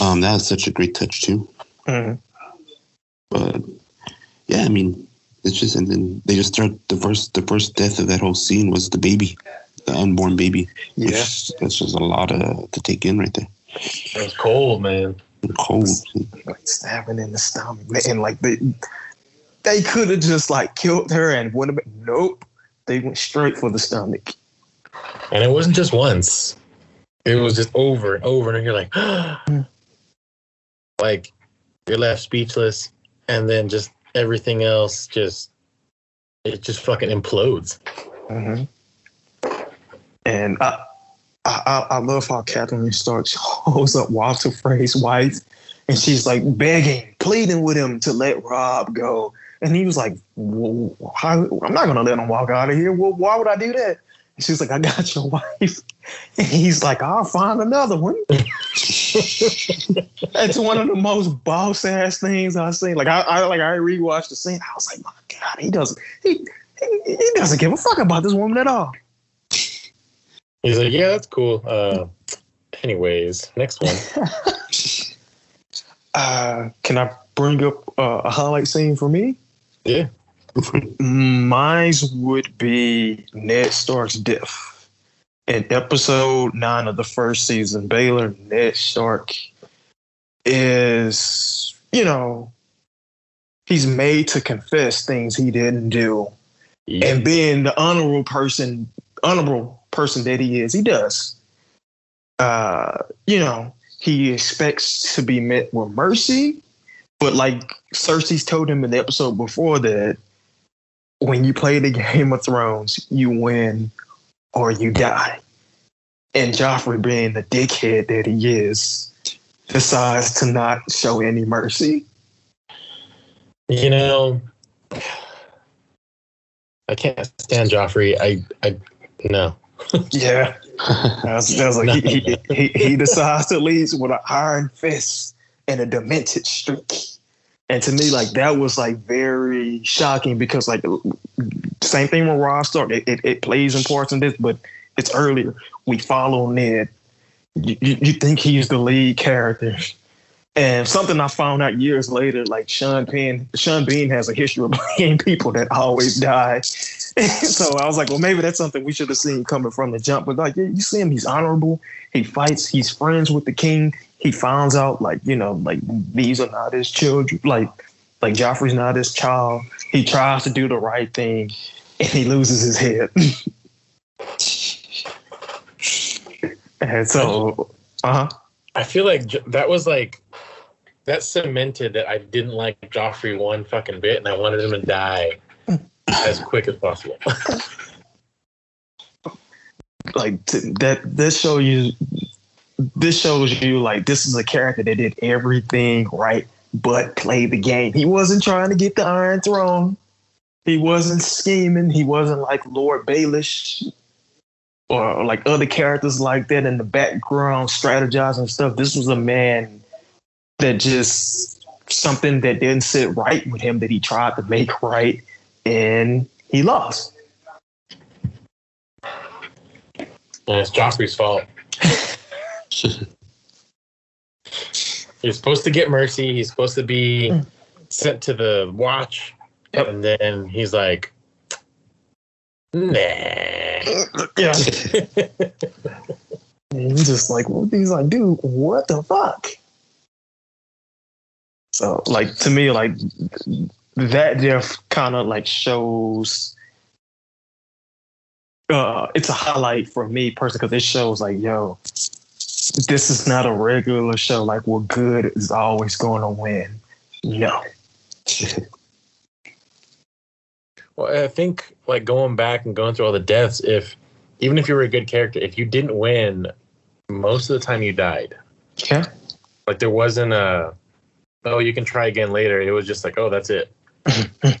[0.00, 1.48] Um, that was such a great touch too.
[1.86, 2.18] Mhm.
[3.30, 3.62] But
[4.46, 5.06] yeah, I mean,
[5.44, 8.34] it's just and then they just start the first the first death of that whole
[8.34, 9.36] scene was the baby,
[9.86, 10.68] the unborn baby.
[10.96, 13.48] Yeah, Which, that's just a lot uh, to take in right there.
[13.74, 15.14] It was cold, man.
[15.58, 15.88] Cold.
[16.46, 18.58] like stabbing in the stomach, and like they
[19.62, 22.04] they could have just like killed her and would have been.
[22.06, 22.44] Nope,
[22.86, 24.30] they went straight for the stomach.
[25.32, 26.56] And it wasn't just once.
[27.24, 28.94] It was just over and over, and you're like,
[31.00, 31.32] like
[31.86, 32.90] you're left speechless,
[33.28, 35.50] and then just everything else just
[36.44, 37.78] it just fucking implodes.
[38.28, 38.64] hmm
[40.24, 40.84] And I,
[41.44, 45.40] I, I- I love how Catherine Stark holds up Walder Frey's wife,
[45.88, 49.34] and she's like begging, pleading with him to let Rob go.
[49.60, 52.92] And he was like, well, how, "I'm not gonna let him walk out of here.
[52.92, 53.98] Well, why would I do that?"
[54.36, 55.28] And she's like, "I got your
[55.60, 55.80] wife."
[56.36, 58.16] And he's like, "I'll find another one."
[60.34, 62.94] It's one of the most boss ass things I've seen.
[62.94, 64.60] Like I, I like I rewatched the scene.
[64.62, 66.46] I was like, "My God, he doesn't he
[66.80, 68.92] he, he doesn't give a fuck about this woman at all."
[70.62, 71.62] He's like, yeah, that's cool.
[71.66, 72.06] Uh,
[72.82, 73.96] anyways, next one.
[76.14, 79.36] Uh, can I bring up uh, a highlight scene for me?
[79.88, 80.08] Yeah.
[81.00, 84.90] Mine's would be Ned Stark's death.
[85.46, 89.34] In episode nine of the first season, Baelor, Ned Stark
[90.44, 92.52] is, you know,
[93.64, 96.28] he's made to confess things he didn't do.
[96.86, 98.90] And being the honorable person,
[99.22, 101.34] honorable person that he is, he does.
[102.38, 106.62] Uh, you know, he expects to be met with mercy,
[107.18, 107.62] but like
[107.94, 110.18] Cersei's told him in the episode before that
[111.20, 113.90] when you play the Game of Thrones, you win
[114.52, 115.40] or you die.
[116.34, 119.12] And Joffrey, being the dickhead that he is,
[119.68, 122.04] decides to not show any mercy.
[123.68, 124.40] You know,
[126.88, 128.16] I can't stand Joffrey.
[128.20, 128.76] I, I,
[129.24, 129.56] no.
[130.10, 130.56] Yeah.
[131.24, 135.34] That's, that's like he, he, he, he decides to leave with an iron fist
[135.66, 136.92] and a demented streak.
[137.68, 140.84] And to me, like that was like very shocking because like
[141.82, 142.90] same thing with Rob Stark.
[142.90, 144.58] It, it, it plays in parts in this, but
[144.96, 145.54] it's earlier.
[145.86, 146.88] We follow Ned.
[147.54, 149.76] You, you, you think he's the lead character.
[150.56, 154.64] And something I found out years later, like Sean Penn, Sean Bean has a history
[154.64, 156.60] of playing people that always die.
[156.62, 159.98] so I was like, well, maybe that's something we should have seen coming from the
[159.98, 160.26] jump.
[160.26, 161.80] But like, yeah, you see him, he's honorable.
[162.12, 162.66] He fights.
[162.66, 163.94] He's friends with the king.
[164.18, 165.78] He finds out, like, you know, like
[166.12, 167.40] these are not his children.
[167.44, 167.70] Like,
[168.20, 169.62] like Joffrey's not his child.
[169.90, 171.50] He tries to do the right thing,
[172.00, 173.10] and he loses his head.
[176.80, 177.70] and so,
[178.02, 178.28] uh huh.
[178.74, 180.20] I feel like that was like
[181.04, 184.82] that cemented that I didn't like Joffrey one fucking bit, and I wanted him to
[184.82, 185.38] die
[186.08, 187.16] as quick as possible.
[190.14, 191.92] like that this show you
[192.78, 197.58] this shows you like this is a character that did everything right but played the
[197.58, 197.92] game.
[197.92, 199.96] He wasn't trying to get the iron throne.
[200.64, 201.90] He wasn't scheming.
[201.90, 203.90] He wasn't like lord baelish
[204.88, 208.76] or like other characters like that in the background strategizing stuff.
[208.76, 209.82] This was a man
[210.58, 215.22] that just something that didn't sit right with him that he tried to make right
[215.64, 217.14] and he lost.
[219.94, 221.44] And it's Joffrey's fault.
[225.22, 226.32] He's supposed to get mercy.
[226.32, 227.32] He's supposed to be
[227.88, 229.34] sent to the watch.
[229.74, 229.88] Yep.
[229.88, 231.12] And then he's like,
[232.72, 232.92] nah.
[234.38, 234.52] yeah
[236.70, 239.48] And he's just like, what he's like, dude, what the fuck?
[241.72, 242.92] So, like, to me, like,
[243.96, 244.60] that there
[244.90, 246.54] kind of like shows.
[248.68, 251.78] Uh, it's a highlight for me personally because it shows like, yo,
[252.70, 254.44] this is not a regular show.
[254.44, 256.80] Like, what good is always going to win?
[257.24, 257.62] No.
[260.96, 263.94] Well, I think like going back and going through all the deaths, if
[264.40, 266.48] even if you were a good character, if you didn't win,
[267.08, 268.36] most of the time you died.
[268.90, 269.04] Yeah.
[269.68, 270.74] Like there wasn't a,
[271.44, 272.60] oh, you can try again later.
[272.60, 273.72] It was just like, oh, that's it.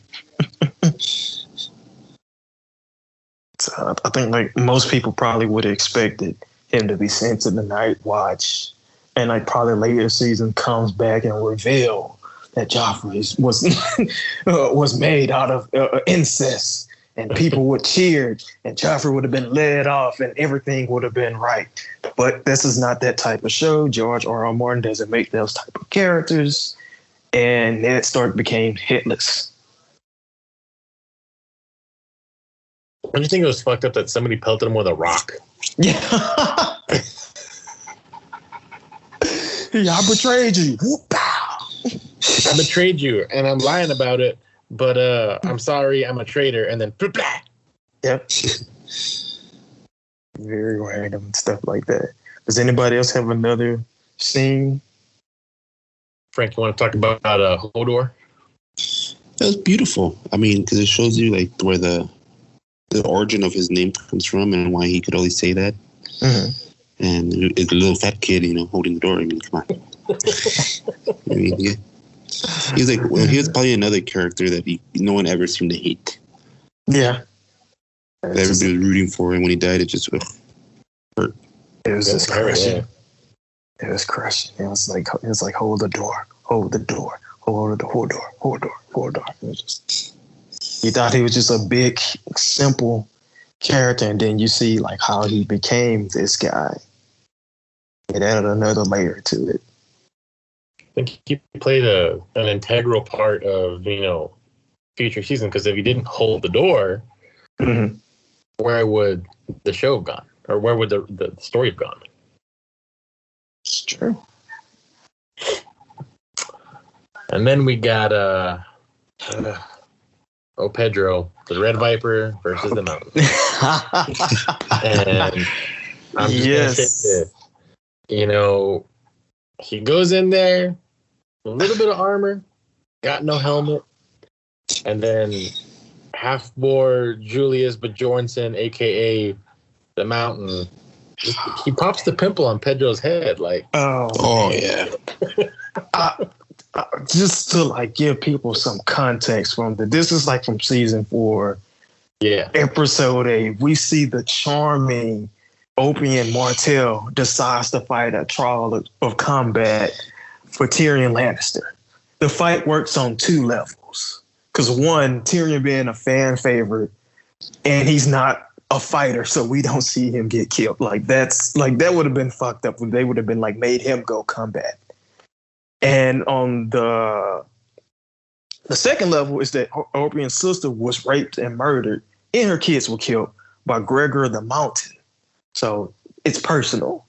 [3.60, 6.36] So I think like most people probably would have expected
[6.68, 8.70] him to be sent to the night watch,
[9.16, 12.18] and like probably later season comes back and reveal
[12.54, 13.64] that Joffrey was
[14.46, 19.30] uh, was made out of uh, incest, and people would cheer, and Joffrey would have
[19.30, 21.68] been led off, and everything would have been right.
[22.16, 23.88] But this is not that type of show.
[23.88, 24.46] George R.
[24.46, 24.54] R.
[24.54, 26.76] Martin doesn't make those type of characters,
[27.32, 29.50] and Ned Stark became hitless.
[33.12, 35.32] Don't you think it was fucked up that somebody pelted him with a rock?
[35.76, 35.94] Yeah.
[39.72, 40.76] yeah, I betrayed you.
[41.84, 44.38] I betrayed you, and I'm lying about it.
[44.70, 46.64] But uh, I'm sorry, I'm a traitor.
[46.64, 47.40] And then, blah, blah.
[48.04, 48.30] Yep.
[50.38, 52.12] Very random stuff like that.
[52.44, 53.82] Does anybody else have another
[54.18, 54.80] scene?
[56.32, 58.10] Frank, you want to talk about uh, Hodor?
[59.38, 60.18] That was beautiful.
[60.32, 62.08] I mean, because it shows you like where the
[62.90, 65.74] the origin of his name comes from and why he could always say that.
[66.20, 66.64] Mhm.
[67.00, 69.20] And it's a little fat kid, you know, holding the door.
[69.20, 69.82] I mean, come on.
[71.30, 71.74] I mean, yeah.
[72.74, 75.78] He's like, well, he was probably another character that he, no one ever seemed to
[75.78, 76.18] hate.
[76.86, 77.22] Yeah.
[78.22, 81.34] That everybody was rooting for, him when he died, it just ugh.
[81.84, 82.76] It was just crushing.
[82.76, 82.82] yeah.
[83.80, 84.52] It was crushing.
[84.58, 88.10] It was like it was like hold the door, hold the door, hold the hold
[88.10, 89.24] door, hold door, hold door.
[89.40, 90.14] It was just
[90.82, 91.98] you thought he was just a big,
[92.36, 93.08] simple
[93.60, 96.78] character, and then you see like how he became this guy.
[98.14, 99.62] It added another layer to it.
[100.80, 104.34] I think he played a an integral part of you know
[104.96, 107.02] future season because if he didn't hold the door,
[107.60, 107.98] Mhm.
[108.56, 109.26] where would
[109.64, 112.02] the show have gone, or where would the the story have gone?
[113.64, 114.16] It's true.
[117.30, 118.58] And then we got uh,
[119.32, 119.58] uh
[120.58, 123.12] oh Pedro, the Red Viper versus the Mountain.
[124.84, 125.48] And
[126.16, 126.76] I'm just Yes.
[126.76, 127.48] gonna say this.
[128.08, 128.86] You know,
[129.60, 130.76] he goes in there,
[131.44, 132.42] a little bit of armor,
[133.02, 133.82] got no helmet,
[134.84, 135.32] and then
[136.14, 139.36] Hafthor Julius Bjornsson, aka
[139.96, 140.68] the Mountain.
[141.64, 144.88] He pops the pimple on Pedro's head, like oh, Oh yeah,
[145.94, 146.24] uh,
[146.74, 151.04] uh, just to like give people some context from the this is like from season
[151.04, 151.58] four.
[152.20, 155.28] yeah, episode eight, we see the charming
[155.78, 159.92] Oberyn Martell decides to fight a trial of, of combat
[160.44, 161.62] for Tyrion Lannister.
[162.18, 164.22] The fight works on two levels.
[164.52, 166.90] Because one, Tyrion being a fan favorite,
[167.64, 170.80] and he's not a fighter, so we don't see him get killed.
[170.80, 173.80] Like that's like that would have been fucked up they would have been like made
[173.80, 174.78] him go combat.
[175.80, 177.44] And on the
[178.66, 182.02] the second level is that O- sister was raped and murdered
[182.34, 183.30] and her kids were killed
[183.64, 184.96] by Gregor the Mountain.
[185.54, 185.92] So
[186.24, 187.04] it's personal.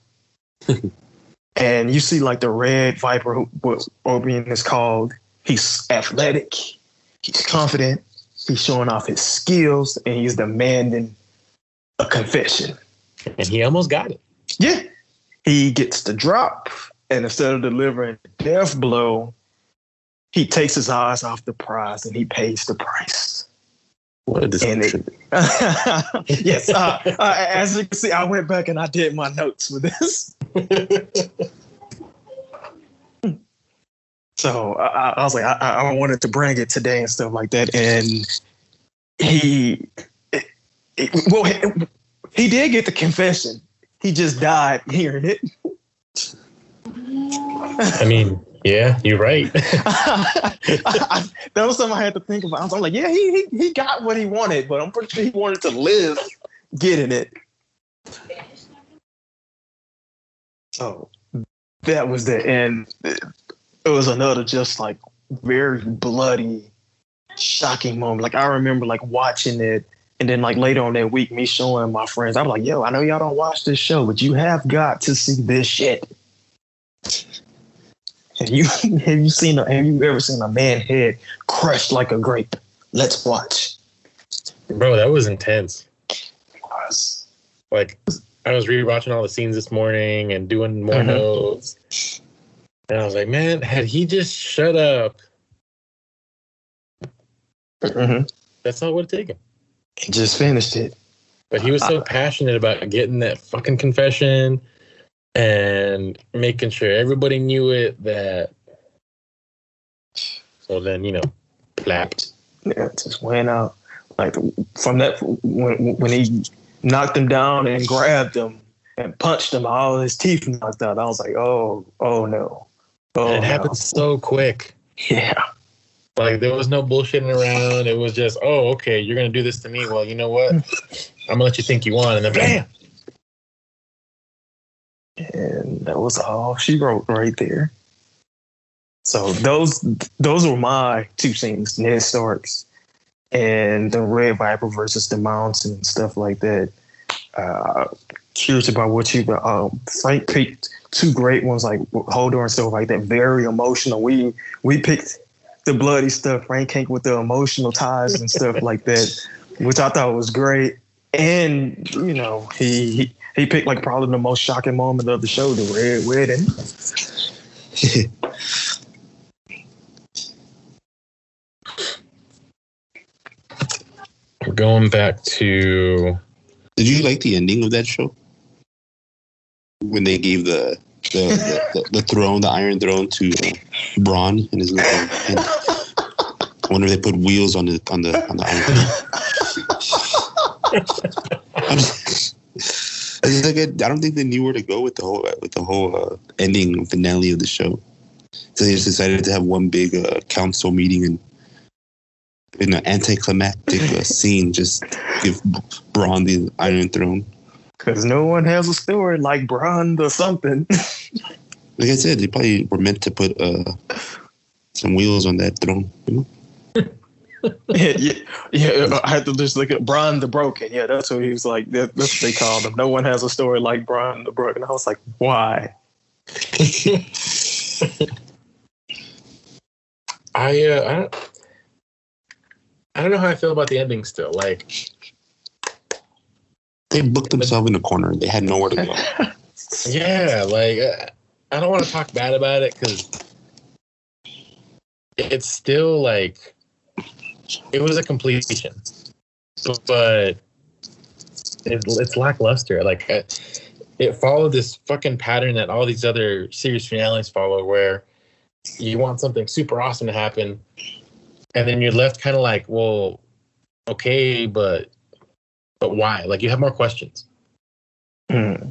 [1.56, 5.12] and you see like the red viper, who- what Oberyn is called.
[5.44, 6.54] He's athletic,
[7.22, 8.02] he's confident,
[8.46, 11.14] he's showing off his skills, and he's demanding
[11.98, 12.76] a confession.
[13.38, 14.20] and he almost got it.
[14.58, 14.82] Yeah.
[15.44, 16.68] He gets the drop,
[17.10, 19.34] and instead of delivering the death blow,
[20.32, 23.44] he takes his eyes off the prize and he pays the price.
[24.26, 24.48] what a
[26.42, 29.70] yes, uh, uh, as you can see, I went back and I did my notes
[29.70, 30.36] with this.
[34.38, 37.50] so I, I was like, I, I wanted to bring it today and stuff like
[37.50, 37.74] that.
[37.74, 38.26] And
[39.18, 39.88] he,
[40.32, 40.44] it,
[40.96, 41.60] it- well, he,
[42.32, 43.60] he did get the confession.
[44.00, 45.40] He just died hearing it.
[47.78, 49.50] I mean, yeah, you're right.
[51.54, 52.60] That was something I had to think about.
[52.60, 55.24] I was like, yeah, he, he he got what he wanted, but I'm pretty sure
[55.24, 56.18] he wanted to live
[56.78, 57.32] getting it.
[60.72, 61.08] So
[61.82, 62.94] that was the end.
[63.04, 64.98] It was another just like
[65.30, 66.70] very bloody,
[67.36, 68.22] shocking moment.
[68.22, 69.84] Like I remember like watching it,
[70.20, 72.36] and then like later on that week, me showing my friends.
[72.36, 75.14] I'm like, yo, I know y'all don't watch this show, but you have got to
[75.14, 76.04] see this shit.
[78.40, 78.64] Have you
[79.04, 82.56] have you seen a, have you ever seen a man head crushed like a grape?
[82.92, 83.76] Let's watch.
[84.68, 85.86] Bro, that was intense.
[86.86, 87.26] Us.
[87.70, 87.98] Like,
[88.46, 91.06] I was rewatching all the scenes this morning and doing more Mhm.
[91.06, 92.20] notes.
[92.88, 95.20] And I was like, man, had he just shut up,
[97.82, 98.28] Mhm.
[98.62, 99.36] that's not what it taken.
[99.96, 100.94] He just finished it.
[101.50, 104.60] But he was so passionate about getting that fucking confession
[105.34, 108.50] and making sure everybody knew it that.
[110.60, 111.22] So then, you know,
[111.76, 112.32] clapped.
[112.64, 113.74] Yeah, it just went out
[114.18, 114.34] like
[114.78, 116.44] from that when when he
[116.82, 118.60] knocked him down and grabbed him
[118.96, 120.98] and punched him, all his teeth knocked out.
[120.98, 122.66] I was like, oh, oh no,
[123.14, 123.46] oh it no.
[123.46, 124.74] happened so quick.
[125.08, 125.42] Yeah,
[126.18, 127.86] Like there was no bullshitting around.
[127.86, 129.86] It was just, oh, okay, you're gonna do this to me.
[129.86, 130.52] Well, you know what?
[130.52, 130.58] Hmm.
[131.30, 132.66] I'm gonna let you think you won, and then bam.
[135.34, 137.70] And that was all she wrote right there.
[139.04, 139.80] So those
[140.18, 142.66] those were my two things: Ned Starks
[143.32, 146.72] and the Red Viper versus the Mountain and stuff like that.
[147.34, 147.86] Uh,
[148.34, 149.68] curious about what you uh,
[150.02, 153.00] Frank picked two great ones like Hodor and stuff like that.
[153.02, 154.02] Very emotional.
[154.02, 155.18] We we picked
[155.64, 156.46] the bloody stuff.
[156.46, 159.26] Frank came with the emotional ties and stuff like that,
[159.58, 160.76] which I thought was great.
[161.12, 165.26] And you know he, he he picked like probably the most shocking moment of the
[165.26, 166.44] show, the red wedding.
[174.54, 176.18] going back to
[176.76, 178.14] Did you like the ending of that show?
[179.82, 180.76] When they gave the
[181.12, 183.52] the, the, the, the throne, the Iron Throne, to uh,
[184.00, 185.08] Bran and his little.
[185.28, 188.62] And I wonder if they put wheels on the on the on the Iron
[191.24, 191.39] Throne.
[193.30, 195.22] I'm just- I just I don't think they knew where to go with the whole
[195.40, 197.78] with the whole uh, ending finale of the show.
[198.54, 201.18] So they just decided to have one big uh, council meeting and
[202.58, 204.84] in an anticlimactic uh, scene, just
[205.22, 205.40] give
[205.92, 207.24] Bran the Iron Throne.
[207.78, 210.66] Because no one has a story like Bran or something.
[211.78, 213.64] Like I said, they probably were meant to put uh,
[214.74, 215.90] some wheels on that throne.
[216.06, 216.26] You know?
[217.68, 218.12] Yeah, yeah,
[218.52, 220.72] yeah, I had to just look at Bran the Broken.
[220.72, 221.70] Yeah, that's what he was like.
[221.70, 222.74] That, that's what they called him.
[222.74, 224.64] No one has a story like Bran the Broken.
[224.64, 225.74] I was like, why?
[230.34, 231.30] I uh, I don't
[232.94, 234.32] I don't know how I feel about the ending still.
[234.32, 234.90] Like
[236.90, 238.14] They booked themselves in a corner.
[238.14, 238.94] They had nowhere to go.
[239.86, 241.06] yeah, like uh,
[241.52, 243.08] I don't want to talk bad about it because
[245.16, 246.54] it's still like
[247.72, 248.74] it was a completion,
[249.86, 250.36] but
[251.66, 252.82] it, it's lackluster.
[252.82, 253.06] Like
[253.98, 258.04] it followed this fucking pattern that all these other series finales follow, where
[258.78, 260.60] you want something super awesome to happen,
[261.54, 263.20] and then you're left kind of like, well,
[263.88, 264.90] okay, but
[265.80, 266.24] but why?
[266.24, 267.26] Like you have more questions.
[268.30, 268.70] Hmm.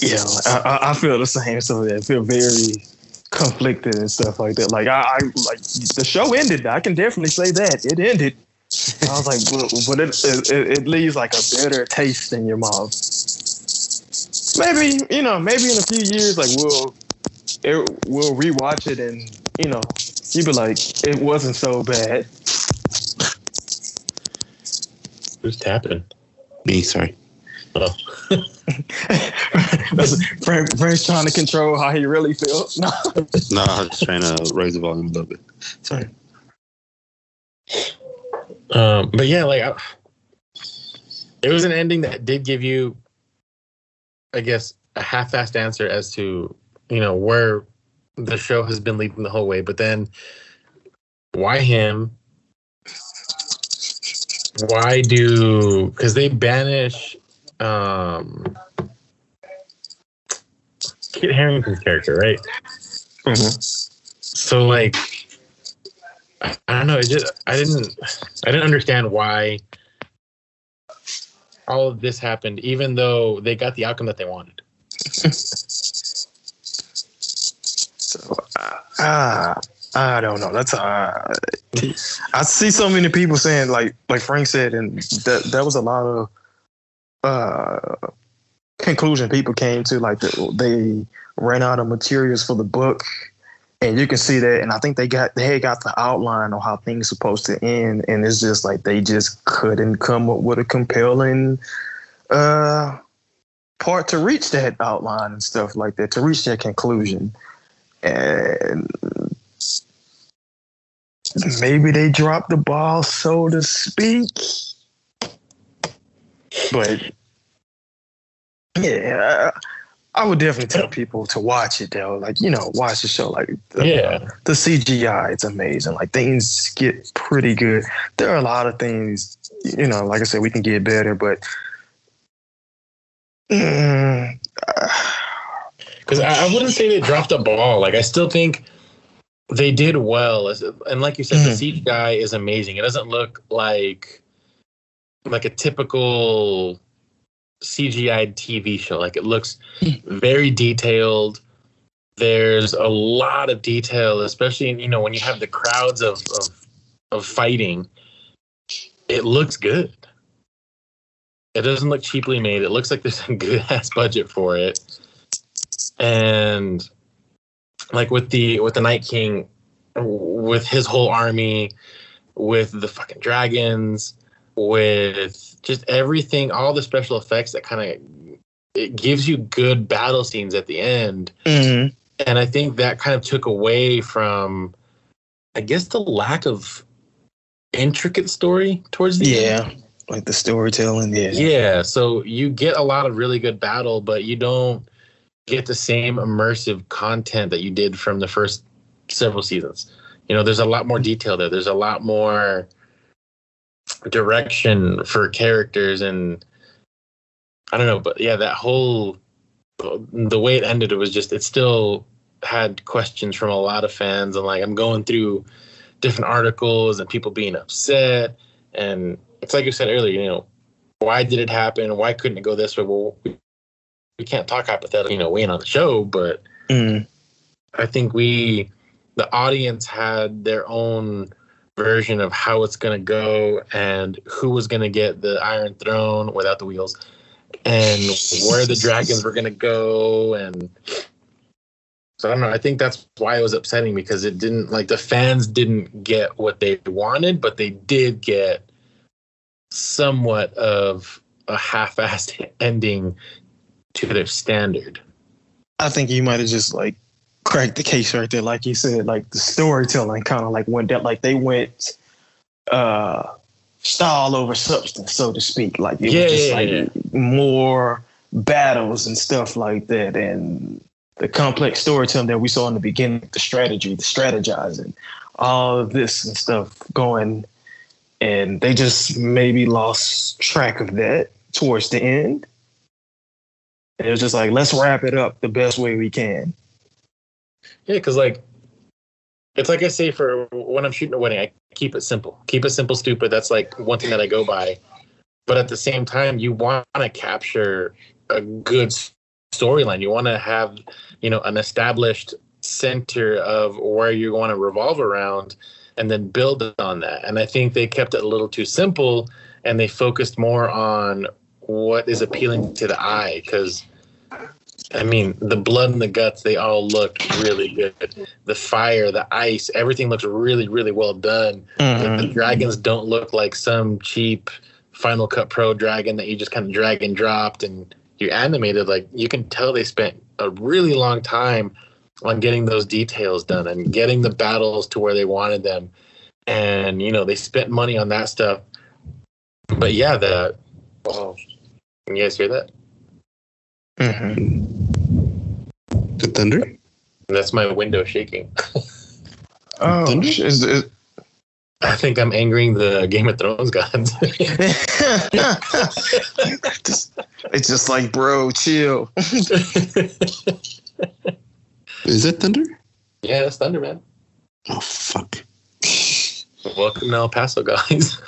[0.00, 1.60] Yeah, I- I feel the same.
[1.60, 2.84] So I feel very
[3.34, 4.70] conflicted and stuff like that.
[4.72, 5.60] Like I, I like
[5.94, 6.66] the show ended.
[6.66, 8.36] I can definitely say that it ended.
[9.02, 12.90] I was like, but, it, it it leaves like a bitter taste in your mouth.
[14.58, 16.94] Maybe you know, maybe in a few years, like we'll
[17.62, 19.82] it, we'll rewatch it and you know,
[20.32, 22.26] you'd be like, it wasn't so bad.
[25.42, 26.04] Who's tapping?
[26.64, 27.14] Me, sorry.
[27.74, 27.94] Oh.
[29.94, 32.78] That's, Frank, Frank's trying to control how he really feels.
[32.84, 32.90] No.
[33.50, 35.40] No, I was trying to raise the volume a little bit.
[35.82, 36.08] Sorry.
[38.70, 39.74] Um, but yeah, like I,
[41.42, 42.96] it was an ending that did give you,
[44.32, 46.54] I guess, a half-assed answer as to
[46.90, 47.64] you know where
[48.16, 49.60] the show has been leading the whole way.
[49.60, 50.08] But then,
[51.32, 52.16] why him?
[54.68, 55.88] Why do?
[55.88, 57.16] Because they banish
[57.60, 58.56] um,
[61.12, 62.40] Kit Harington's character, right?
[64.20, 64.96] So like
[66.42, 67.96] I, don't know, it just I didn't
[68.46, 69.58] I didn't understand why
[71.66, 74.60] all of this happened, even though they got the outcome that they wanted.
[77.96, 78.36] So
[78.98, 79.58] ah,
[79.94, 80.52] I don't know.
[80.52, 81.34] That's uh,
[82.34, 85.80] I see so many people saying like like Frank said, and that that was a
[85.80, 86.28] lot of
[87.24, 87.96] uh
[88.78, 89.98] conclusion people came to.
[89.98, 91.06] Like the, they
[91.36, 93.02] ran out of materials for the book,
[93.80, 94.60] and you can see that.
[94.60, 98.04] And I think they got they got the outline on how things supposed to end,
[98.08, 101.58] and it's just like they just couldn't come up with a compelling
[102.30, 102.98] uh
[103.78, 107.34] part to reach that outline and stuff like that to reach that conclusion
[108.04, 108.88] and
[111.60, 114.28] maybe they dropped the ball, so to speak.
[116.72, 117.12] But
[118.78, 119.50] yeah,
[120.14, 122.16] I would definitely tell people to watch it though.
[122.18, 123.30] Like you know, watch the show.
[123.30, 124.18] Like the, Yeah.
[124.44, 125.94] the CGI, it's amazing.
[125.94, 127.84] Like things get pretty good.
[128.16, 130.04] There are a lot of things, you know.
[130.06, 131.38] Like I said, we can get better, but.
[133.52, 134.38] Mm,
[136.00, 137.80] Because I, I wouldn't say they dropped the ball.
[137.80, 138.64] Like I still think
[139.54, 140.48] they did well.
[140.48, 142.76] As- And like you said, the CGI is amazing.
[142.76, 144.22] It doesn't look like
[145.24, 146.80] like a typical
[147.62, 148.98] CGI TV show.
[148.98, 150.18] Like it looks hmm.
[150.18, 151.40] very detailed.
[152.16, 156.66] There's a lot of detail, especially you know when you have the crowds of of,
[157.12, 157.88] of fighting.
[159.08, 159.94] It looks good.
[161.54, 162.62] It doesn't look cheaply made.
[162.62, 164.80] It looks like there's a good ass budget for it
[165.98, 166.88] and
[167.92, 169.48] like with the with the night king
[169.96, 171.70] with his whole army
[172.34, 174.14] with the fucking dragons
[174.56, 178.38] with just everything all the special effects that kind of
[178.74, 181.94] it gives you good battle scenes at the end mhm.
[182.26, 184.74] and i think that kind of took away from
[185.54, 186.84] i guess the lack of
[187.74, 189.72] intricate story towards the end.
[189.72, 189.78] Yeah,
[190.08, 191.14] like the storytelling.
[191.14, 194.86] Yeah, Yeah, so you get a lot of really good battle, but you don't
[195.46, 198.64] get the same immersive content that you did from the first
[199.08, 199.92] several seasons.
[200.28, 201.50] you know, there's a lot more detail there.
[201.50, 202.66] There's a lot more
[204.10, 206.44] direction for characters and
[207.72, 209.18] I don't know, but yeah, that whole
[209.78, 212.06] the way it ended, it was just it still
[212.42, 215.44] had questions from a lot of fans, and like I'm going through
[216.00, 218.38] different articles and people being upset,
[218.74, 220.46] and it's like you said earlier, you know,
[221.00, 221.96] why did it happen?
[221.96, 222.84] Why couldn't it go this way?
[222.84, 223.36] Well, we,
[224.18, 227.06] we can't talk hypothetically, you know, we ain't on the show, but Mm.
[227.74, 228.70] I think we,
[229.16, 231.28] the audience, had their own
[231.76, 235.74] version of how it's going to go and who was going to get the Iron
[235.74, 236.96] Throne without the wheels,
[237.64, 238.02] and
[238.48, 240.70] where the dragons were going to go, and
[242.18, 242.50] so I don't know.
[242.50, 246.38] I think that's why it was upsetting because it didn't like the fans didn't get
[246.38, 248.70] what they wanted, but they did get
[249.70, 253.16] somewhat of a half-assed ending
[253.94, 255.00] to their standard.
[255.78, 256.96] I think you might have just like
[257.44, 260.88] cracked the case right there, like you said, like the storytelling kind of like went
[260.88, 261.96] down, like they went
[262.70, 263.34] uh
[263.78, 265.78] style over substance, so to speak.
[265.78, 266.86] Like it Yeah, was just like yeah.
[267.12, 270.80] more battles and stuff like that, and
[271.16, 274.94] the complex storytelling that we saw in the beginning, the strategy, the strategizing,
[275.36, 277.44] all of this and stuff going,
[278.20, 282.46] and they just maybe lost track of that towards the end.
[283.98, 286.52] It was just like, let's wrap it up the best way we can.
[287.86, 288.42] Yeah, because like
[289.56, 292.40] it's like I say for when I'm shooting a wedding, I keep it simple.
[292.46, 293.30] Keep it simple, stupid.
[293.30, 294.78] That's like one thing that I go by.
[295.46, 297.94] But at the same time, you want to capture
[298.30, 298.92] a good
[299.54, 300.00] storyline.
[300.00, 300.78] You want to have,
[301.20, 305.56] you know, an established center of where you want to revolve around
[305.96, 307.24] and then build on that.
[307.24, 309.28] And I think they kept it a little too simple
[309.64, 311.26] and they focused more on
[311.60, 313.84] what is appealing to the eye because
[314.94, 318.28] I mean, the blood and the guts, they all looked really good.
[318.44, 321.64] The fire, the ice, everything looks really, really well done.
[321.78, 322.32] The mm-hmm.
[322.32, 324.50] dragons don't look like some cheap
[324.92, 328.86] Final Cut Pro dragon that you just kind of drag and dropped and you animated.
[328.86, 331.74] Like, you can tell they spent a really long time
[332.22, 335.90] on getting those details done and getting the battles to where they wanted them.
[336.46, 338.60] And, you know, they spent money on that stuff.
[339.66, 340.56] But yeah, the.
[341.06, 341.34] Oh,
[342.06, 342.70] can you guys hear that?
[343.96, 344.66] The
[346.34, 346.76] thunder?
[347.28, 348.50] That's my window shaking.
[349.80, 350.26] Oh, Thunder?
[350.26, 350.84] is, is,
[351.80, 354.12] I think I'm angering the Game of Thrones gods.
[356.84, 357.18] Just-
[357.52, 359.10] it's just like, bro, chill.
[362.04, 362.64] Is that thunder?
[363.22, 364.00] yeah, that's Thunder, man.
[364.68, 365.44] Oh fuck.
[366.76, 368.18] Welcome to El Paso, guys.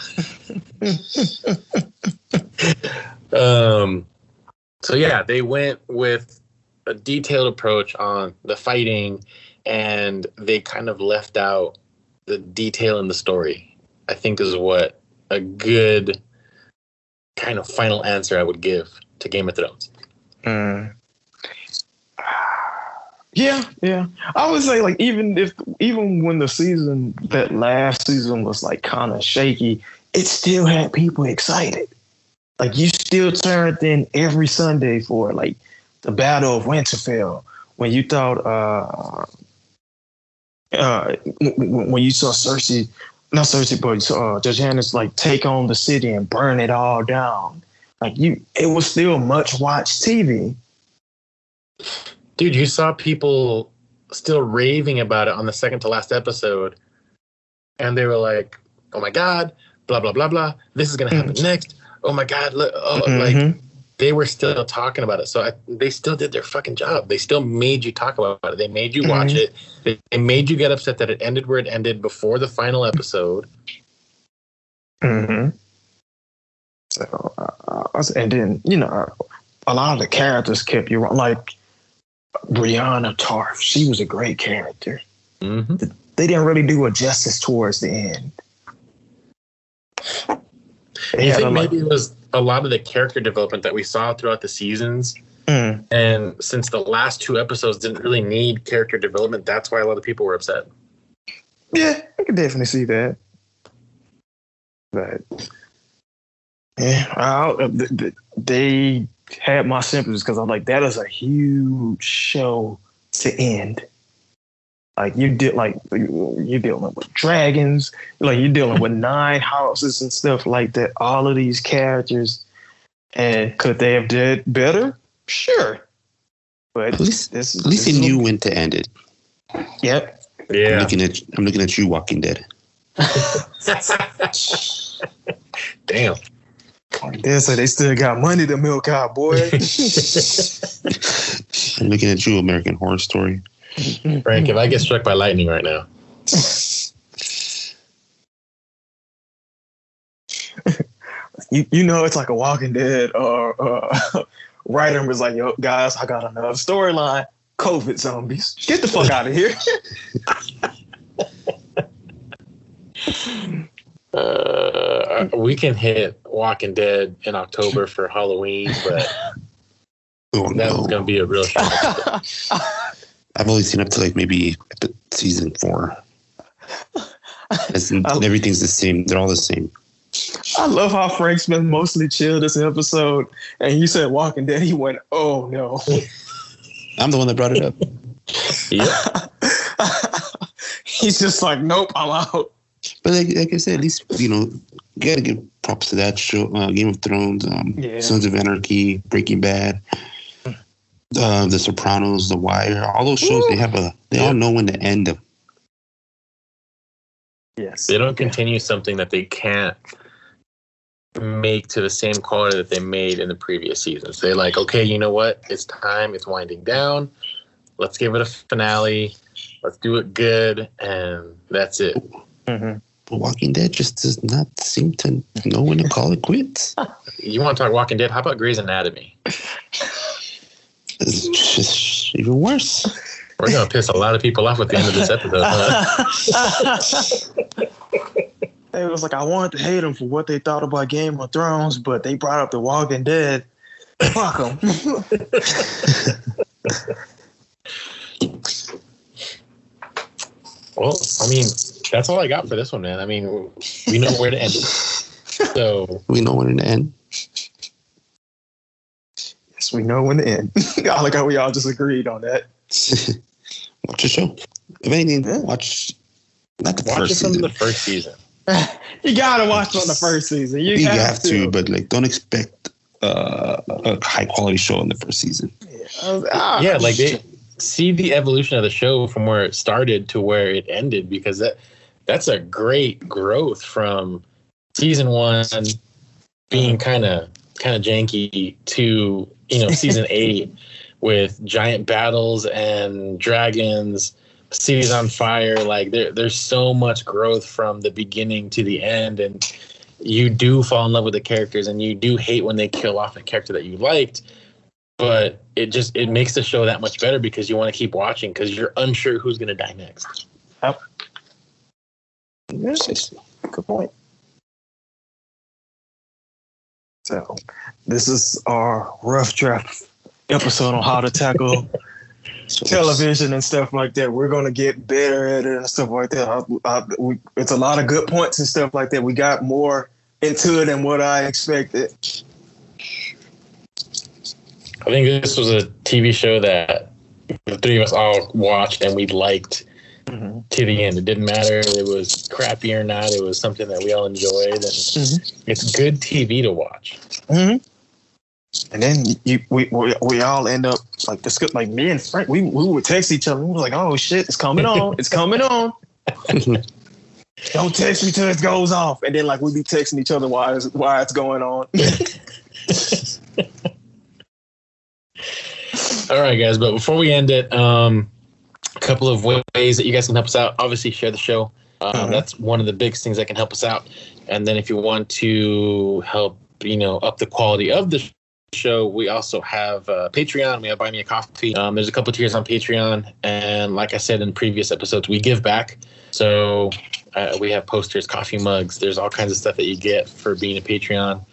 [3.32, 4.06] um,
[4.86, 6.40] so yeah, they went with
[6.86, 9.24] a detailed approach on the fighting,
[9.64, 11.76] and they kind of left out
[12.26, 13.76] the detail in the story.
[14.08, 16.22] I think is what a good
[17.34, 19.90] kind of final answer I would give to Game of Thrones.
[20.44, 20.94] Mm.
[23.32, 24.06] Yeah, yeah.
[24.34, 28.82] I would say like even if even when the season that last season was like
[28.82, 29.84] kind of shaky,
[30.14, 31.86] it still had people excited.
[32.58, 35.56] Like you still turned in every Sunday for like
[36.02, 37.44] the Battle of Winterfell
[37.76, 39.24] when you thought uh
[40.72, 41.16] uh
[41.56, 42.88] when you saw Cersei
[43.32, 47.04] not Cersei but uh Judge Hannah's like take on the city and burn it all
[47.04, 47.62] down.
[48.00, 50.54] Like you it was still much watched TV.
[52.36, 53.70] Dude, you saw people
[54.12, 56.76] still raving about it on the second to last episode.
[57.78, 58.58] And they were like,
[58.92, 59.52] oh my God,
[59.86, 60.54] blah, blah, blah, blah.
[60.74, 61.75] This is going to happen next.
[62.06, 62.54] Oh my God.
[62.54, 63.58] Look, oh, like Mhm.
[63.98, 65.26] they were still talking about it.
[65.26, 67.08] So I, they still did their fucking job.
[67.08, 68.58] They still made you talk about it.
[68.58, 69.52] They made you watch it.
[69.82, 72.86] They, they made you get upset that it ended where it ended before the final
[72.86, 73.46] episode.
[75.02, 75.48] Mm-hmm.
[76.92, 79.12] So, uh, and then you know,
[79.66, 81.54] a lot of the characters kept you like
[82.50, 83.60] Brienne Tarth.
[83.60, 85.00] She was a great character.
[85.40, 85.76] Mm-hmm.
[86.16, 88.32] They didn't really do her justice towards the end.
[91.12, 93.74] They I think a, like, maybe it was a lot of the character development that
[93.74, 95.14] we saw throughout the seasons.
[95.46, 99.86] mm, And since the last two episodes didn't really need character development, that's why a
[99.86, 100.66] lot of people were upset.
[101.72, 103.16] yeah, I can definitely see that.
[104.92, 105.22] But
[106.78, 109.08] yeah, I, th- they
[109.40, 112.78] had my sympathies because I'm like, that is a huge show
[113.12, 113.84] to end.
[114.96, 120.10] Like you did, like you're dealing with dragons, like you're dealing with nine houses and
[120.12, 120.92] stuff like that.
[120.96, 122.42] All of these characters,
[123.12, 124.96] and could they have did better?
[125.26, 125.86] Sure,
[126.72, 128.88] but At least, this at least this he is- knew when to end it.
[129.82, 130.68] Yep, Yeah.
[130.70, 132.44] I'm looking at I'm looking at you, Walking Dead.
[135.86, 136.14] Damn.
[137.20, 139.34] They say they still got money to milk out, boy.
[141.78, 143.42] I'm looking at you, American Horror Story.
[144.22, 145.86] Frank, if I get struck by lightning right now,
[151.50, 154.24] you, you know it's like a Walking Dead or uh,
[154.64, 157.26] writer was like, "Yo, guys, I got another storyline:
[157.58, 158.54] COVID zombies.
[158.66, 159.52] Get the fuck out of here."
[164.14, 169.06] uh, we can hit Walking Dead in October for Halloween, but
[170.36, 170.86] Oh that's no!
[170.86, 172.24] going to be a real shock.
[173.36, 174.56] I've only seen up to like maybe
[175.12, 175.96] season four.
[177.68, 179.04] It's, I- everything's the same.
[179.04, 179.70] They're all the same.
[180.58, 183.26] I love how Frank's been mostly chill this episode,
[183.60, 184.62] and he said Walking Dead.
[184.62, 185.80] He went, "Oh no."
[186.98, 187.74] I'm the one that brought it up.
[188.70, 189.32] Yep.
[190.84, 192.50] He's just like, "Nope, I'm out."
[193.04, 194.50] But like, like I said, at least you know,
[194.96, 198.00] you gotta give props to that show, uh, Game of Thrones, um, Yeah.
[198.00, 199.80] Sons of Anarchy, Breaking Bad,
[201.16, 202.84] uh, The Sopranos, The Wire.
[202.94, 205.18] All those shows, they have a, they all know when to end them.
[207.56, 207.86] Yes.
[207.86, 209.76] They don't continue something that they can't
[211.20, 214.20] make to the same quality that they made in the previous seasons.
[214.20, 215.42] They're like, okay, you know what?
[215.48, 216.14] It's time.
[216.14, 217.10] It's winding down.
[217.78, 219.14] Let's give it a finale.
[219.62, 221.96] Let's do it good, and that's it.
[222.46, 222.80] Mhm.
[223.06, 226.74] But Walking Dead just does not seem to know when to call it quits.
[227.18, 228.10] You want to talk Walking Dead?
[228.10, 229.16] How about Grey's Anatomy?
[231.00, 232.86] It's just even worse.
[233.38, 235.42] We're gonna piss a lot of people off at the end of this episode.
[235.44, 235.94] Huh?
[238.74, 241.32] It was like I wanted to hate them for what they thought about Game of
[241.32, 243.46] Thrones, but they brought up The Walking Dead.
[244.12, 244.58] Fuck them.
[250.76, 251.46] Well, I mean,
[251.90, 253.00] that's all I got for this one, man.
[253.00, 253.50] I mean,
[253.86, 254.52] we know where to end.
[254.54, 254.64] it.
[255.54, 256.94] So We know when to end.
[259.66, 260.52] Yes, we know when to end.
[260.90, 262.44] I like how we all just agreed on that.
[263.88, 264.36] watch the show.
[264.80, 265.38] If anything, Yeah.
[265.38, 265.92] watch
[266.60, 267.42] not the watch it first from season.
[267.42, 268.14] the first season.
[269.02, 270.60] You gotta watch from the first season.
[270.60, 272.70] You, you have, have to, but like, don't expect
[273.02, 275.52] uh, a high quality show in the first season.
[276.02, 277.22] I was- ah, yeah, like they
[277.58, 281.38] see the evolution of the show from where it started to where it ended because
[281.38, 281.56] that
[282.06, 284.24] that's a great growth from
[284.74, 285.44] season one
[286.50, 290.54] being kind of kind of janky to you know season eight
[291.00, 294.14] with giant battles and dragons
[294.50, 295.62] cities on fire.
[295.62, 299.20] Like there there's so much growth from the beginning to the end.
[299.20, 299.44] And
[300.00, 302.98] you do fall in love with the characters and you do hate when they kill
[302.98, 304.22] off a character that you liked.
[304.98, 307.94] But it just it makes the show that much better because you want to keep
[307.94, 310.26] watching because you're unsure who's going to die next.
[313.50, 313.90] Good point.
[317.06, 317.36] So,
[317.86, 319.84] this is our rough draft
[320.28, 321.70] episode on how to tackle
[322.48, 324.12] television and stuff like that.
[324.12, 326.26] We're gonna get better at it and stuff like that.
[326.26, 329.04] I, I, we, it's a lot of good points and stuff like that.
[329.04, 329.88] We got more
[330.20, 331.94] into it than what I expected.
[334.80, 336.90] i think this was a tv show that
[337.44, 339.64] the three of us all watched and we liked
[340.06, 343.68] to the end it didn't matter if it was crappy or not it was something
[343.68, 346.98] that we all enjoyed and it's good tv to watch
[347.28, 347.56] Mm-hmm.
[348.72, 352.28] And then you, we, we we all end up like discuss, like me and Frank.
[352.28, 353.40] We we would text each other.
[353.40, 354.96] We were like, "Oh shit, it's coming on!
[354.98, 355.72] It's coming on!"
[357.52, 359.02] Don't text me till it goes off.
[359.02, 361.66] And then like we be texting each other while it's, while it's going on.
[366.10, 366.56] All right, guys.
[366.56, 368.10] But before we end it, um,
[368.86, 370.54] couple of ways that you guys can help us out.
[370.58, 371.50] Obviously, share the show.
[371.80, 372.10] Um, Mhm.
[372.10, 373.86] That's one of the biggest things that can help us out.
[374.28, 378.02] And then if you want to help, you know, up the quality of the
[378.54, 380.62] show, we also have uh, Patreon.
[380.62, 381.54] We have Buy Me a Coffee.
[381.54, 385.20] Um, there's a couple tiers on Patreon, and like I said in previous episodes, we
[385.20, 385.78] give back.
[386.12, 386.70] So
[387.14, 388.78] uh, we have posters, coffee mugs.
[388.78, 391.24] There's all kinds of stuff that you get for being a Patreon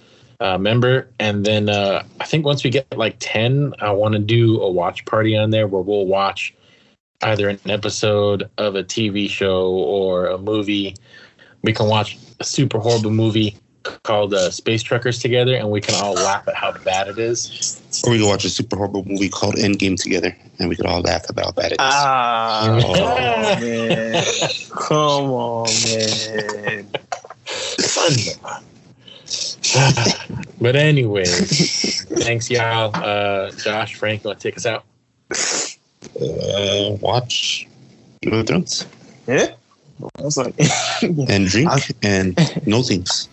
[0.41, 1.07] uh, member.
[1.19, 4.69] And then uh, I think once we get like 10, I want to do a
[4.69, 6.53] watch party on there where we'll watch
[7.23, 10.95] either an episode of a TV show or a movie.
[11.63, 13.55] We can watch a super horrible movie
[14.03, 17.81] called uh, Space Truckers together, and we can all laugh at how bad it is.
[18.05, 21.01] Or we can watch a super horrible movie called Endgame together, and we could all
[21.01, 21.77] laugh about how bad it is.
[21.79, 23.59] ah, Oh.
[23.59, 24.23] man,
[24.69, 26.85] come on, man.
[27.45, 28.63] Fun.
[30.61, 32.91] but anyway, thanks, y'all.
[32.93, 34.83] Uh, Josh, Frank, you want to take us out?
[36.19, 37.67] Uh, watch
[38.21, 38.85] Game of Thrones.
[39.27, 39.53] Yeah.
[40.17, 40.55] I was like,
[41.29, 41.69] and drink
[42.01, 43.29] and know things.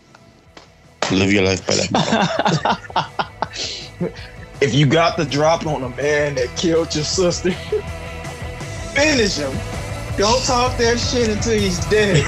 [1.10, 3.08] Live your life by that.
[4.60, 7.50] if you got the drop on a man that killed your sister,
[8.94, 9.52] finish him.
[10.16, 12.24] Don't talk that shit until he's dead.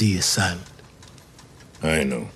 [0.00, 0.62] D is silent.
[1.82, 2.30] I know.